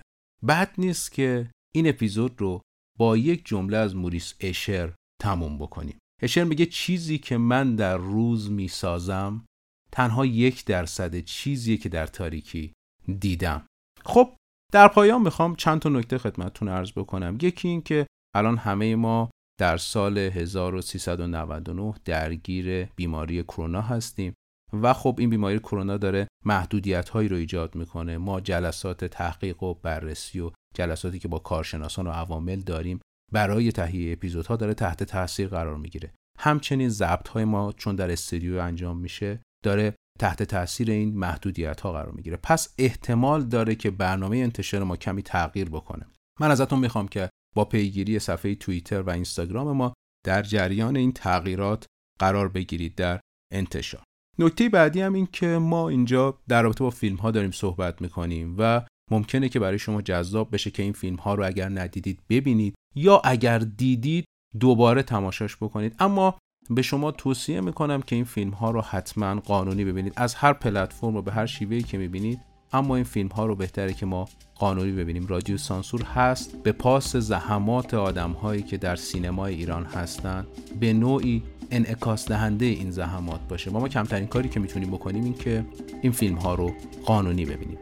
بد 0.48 0.74
نیست 0.78 1.12
که 1.12 1.50
این 1.74 1.88
اپیزود 1.88 2.40
رو 2.40 2.60
با 2.98 3.16
یک 3.16 3.46
جمله 3.46 3.76
از 3.76 3.96
موریس 3.96 4.34
اشر 4.40 4.94
تموم 5.22 5.58
بکنیم. 5.58 5.98
اشر 6.22 6.44
میگه 6.44 6.66
چیزی 6.66 7.18
که 7.18 7.36
من 7.36 7.76
در 7.76 7.96
روز 7.96 8.50
می‌سازم 8.50 9.44
تنها 9.92 10.26
یک 10.26 10.64
درصد 10.64 11.20
چیزی 11.20 11.76
که 11.78 11.88
در 11.88 12.06
تاریکی 12.06 12.72
دیدم. 13.20 13.66
خب 14.04 14.36
در 14.72 14.88
پایان 14.88 15.22
می‌خوام 15.22 15.56
چند 15.56 15.78
تا 15.80 15.88
نکته 15.88 16.18
خدمتتون 16.18 16.68
عرض 16.68 16.92
بکنم. 16.92 17.38
یکی 17.42 17.68
این 17.68 17.82
که 17.82 18.06
الان 18.34 18.56
همه 18.56 18.96
ما 18.96 19.30
در 19.60 19.76
سال 19.76 20.18
1399 20.18 21.94
درگیر 22.04 22.84
بیماری 22.84 23.42
کرونا 23.42 23.80
هستیم 23.80 24.34
و 24.72 24.92
خب 24.92 25.16
این 25.18 25.30
بیماری 25.30 25.58
کرونا 25.58 25.96
داره 25.96 26.28
محدودیت 26.44 27.08
هایی 27.08 27.28
رو 27.28 27.36
ایجاد 27.36 27.74
می‌کنه. 27.74 28.18
ما 28.18 28.40
جلسات 28.40 29.04
تحقیق 29.04 29.62
و 29.62 29.74
بررسی 29.74 30.40
و 30.40 30.50
جلساتی 30.74 31.18
که 31.18 31.28
با 31.28 31.38
کارشناسان 31.38 32.06
و 32.06 32.10
عوامل 32.10 32.60
داریم 32.60 33.00
برای 33.32 33.72
تهیه 33.72 34.12
اپیزودها 34.12 34.56
داره 34.56 34.74
تحت 34.74 35.02
تاثیر 35.02 35.48
قرار 35.48 35.76
می‌گیره. 35.76 36.12
همچنین 36.38 36.88
ضبط 36.88 37.28
های 37.28 37.44
ما 37.44 37.72
چون 37.72 37.96
در 37.96 38.10
استودیو 38.10 38.60
انجام 38.60 38.98
میشه 38.98 39.40
داره 39.64 39.94
تحت 40.18 40.42
تاثیر 40.42 40.90
این 40.90 41.18
محدودیت 41.18 41.80
ها 41.80 41.92
قرار 41.92 42.12
می‌گیره. 42.12 42.36
پس 42.42 42.74
احتمال 42.78 43.44
داره 43.44 43.74
که 43.74 43.90
برنامه 43.90 44.36
انتشار 44.36 44.84
ما 44.84 44.96
کمی 44.96 45.22
تغییر 45.22 45.70
بکنه. 45.70 46.06
من 46.40 46.50
ازتون 46.50 46.78
می‌خوام 46.78 47.08
که 47.08 47.30
با 47.54 47.64
پیگیری 47.64 48.18
صفحه 48.18 48.54
توییتر 48.54 49.02
و 49.02 49.10
اینستاگرام 49.10 49.76
ما 49.76 49.92
در 50.26 50.42
جریان 50.42 50.96
این 50.96 51.12
تغییرات 51.12 51.86
قرار 52.18 52.48
بگیرید 52.48 52.94
در 52.94 53.20
انتشار. 53.52 54.02
نکته 54.38 54.68
بعدی 54.68 55.00
هم 55.00 55.12
این 55.12 55.28
که 55.32 55.46
ما 55.46 55.88
اینجا 55.88 56.38
در 56.48 56.62
رابطه 56.62 56.84
با 56.84 56.90
فیلم 56.90 57.16
ها 57.16 57.30
داریم 57.30 57.50
صحبت 57.50 58.02
می‌کنیم 58.02 58.54
و 58.58 58.82
ممکنه 59.10 59.48
که 59.48 59.58
برای 59.58 59.78
شما 59.78 60.02
جذاب 60.02 60.54
بشه 60.54 60.70
که 60.70 60.82
این 60.82 60.92
فیلم 60.92 61.16
ها 61.16 61.34
رو 61.34 61.46
اگر 61.46 61.68
ندیدید 61.68 62.20
ببینید 62.28 62.74
یا 62.94 63.22
اگر 63.24 63.58
دیدید 63.58 64.24
دوباره 64.60 65.02
تماشاش 65.02 65.56
بکنید. 65.56 65.94
اما 65.98 66.38
به 66.70 66.82
شما 66.82 67.10
توصیه 67.10 67.60
می‌کنم 67.60 68.02
که 68.02 68.16
این 68.16 68.24
فیلم 68.24 68.50
ها 68.50 68.70
رو 68.70 68.80
حتما 68.80 69.40
قانونی 69.40 69.84
ببینید. 69.84 70.12
از 70.16 70.34
هر 70.34 70.52
پلتفرم 70.52 71.16
و 71.16 71.22
به 71.22 71.32
هر 71.32 71.46
شیوهی 71.46 71.82
که 71.82 71.98
می‌بینید 71.98 72.40
اما 72.72 72.96
این 72.96 73.04
فیلم 73.04 73.28
ها 73.28 73.46
رو 73.46 73.54
بهتره 73.54 73.92
که 73.92 74.06
ما 74.06 74.28
قانونی 74.54 74.92
ببینیم. 74.92 75.26
رادیو 75.26 75.58
سانسور 75.58 76.02
هست. 76.02 76.62
به 76.62 76.72
پاس 76.72 77.16
زحمات 77.16 77.94
آدم 77.94 78.32
هایی 78.32 78.62
که 78.62 78.76
در 78.76 78.96
سینمای 78.96 79.54
ایران 79.54 79.84
هستند 79.84 80.46
به 80.80 80.92
نوعی 80.92 81.42
انعکاس 81.70 82.28
دهنده 82.28 82.64
این 82.64 82.90
زحمات 82.90 83.40
باشه. 83.48 83.70
ما 83.70 83.80
ما 83.80 83.88
کمترین 83.88 84.26
کاری 84.26 84.48
که 84.48 84.60
می‌تونیم 84.60 84.90
بکنیم 84.90 85.24
این 85.24 85.34
که 85.34 85.64
این 86.02 86.12
فیلم 86.12 86.36
ها 86.36 86.54
رو 86.54 86.72
قانونی 87.04 87.44
ببینیم. 87.44 87.78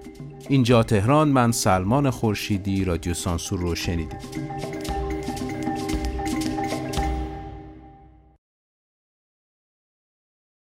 اینجا 0.48 0.82
تهران 0.82 1.28
من 1.28 1.52
سلمان 1.52 2.10
خورشیدی 2.10 2.84
رادیو 2.84 3.14
سانسور 3.14 3.60
رو 3.60 3.74
شنیدید. 3.74 4.22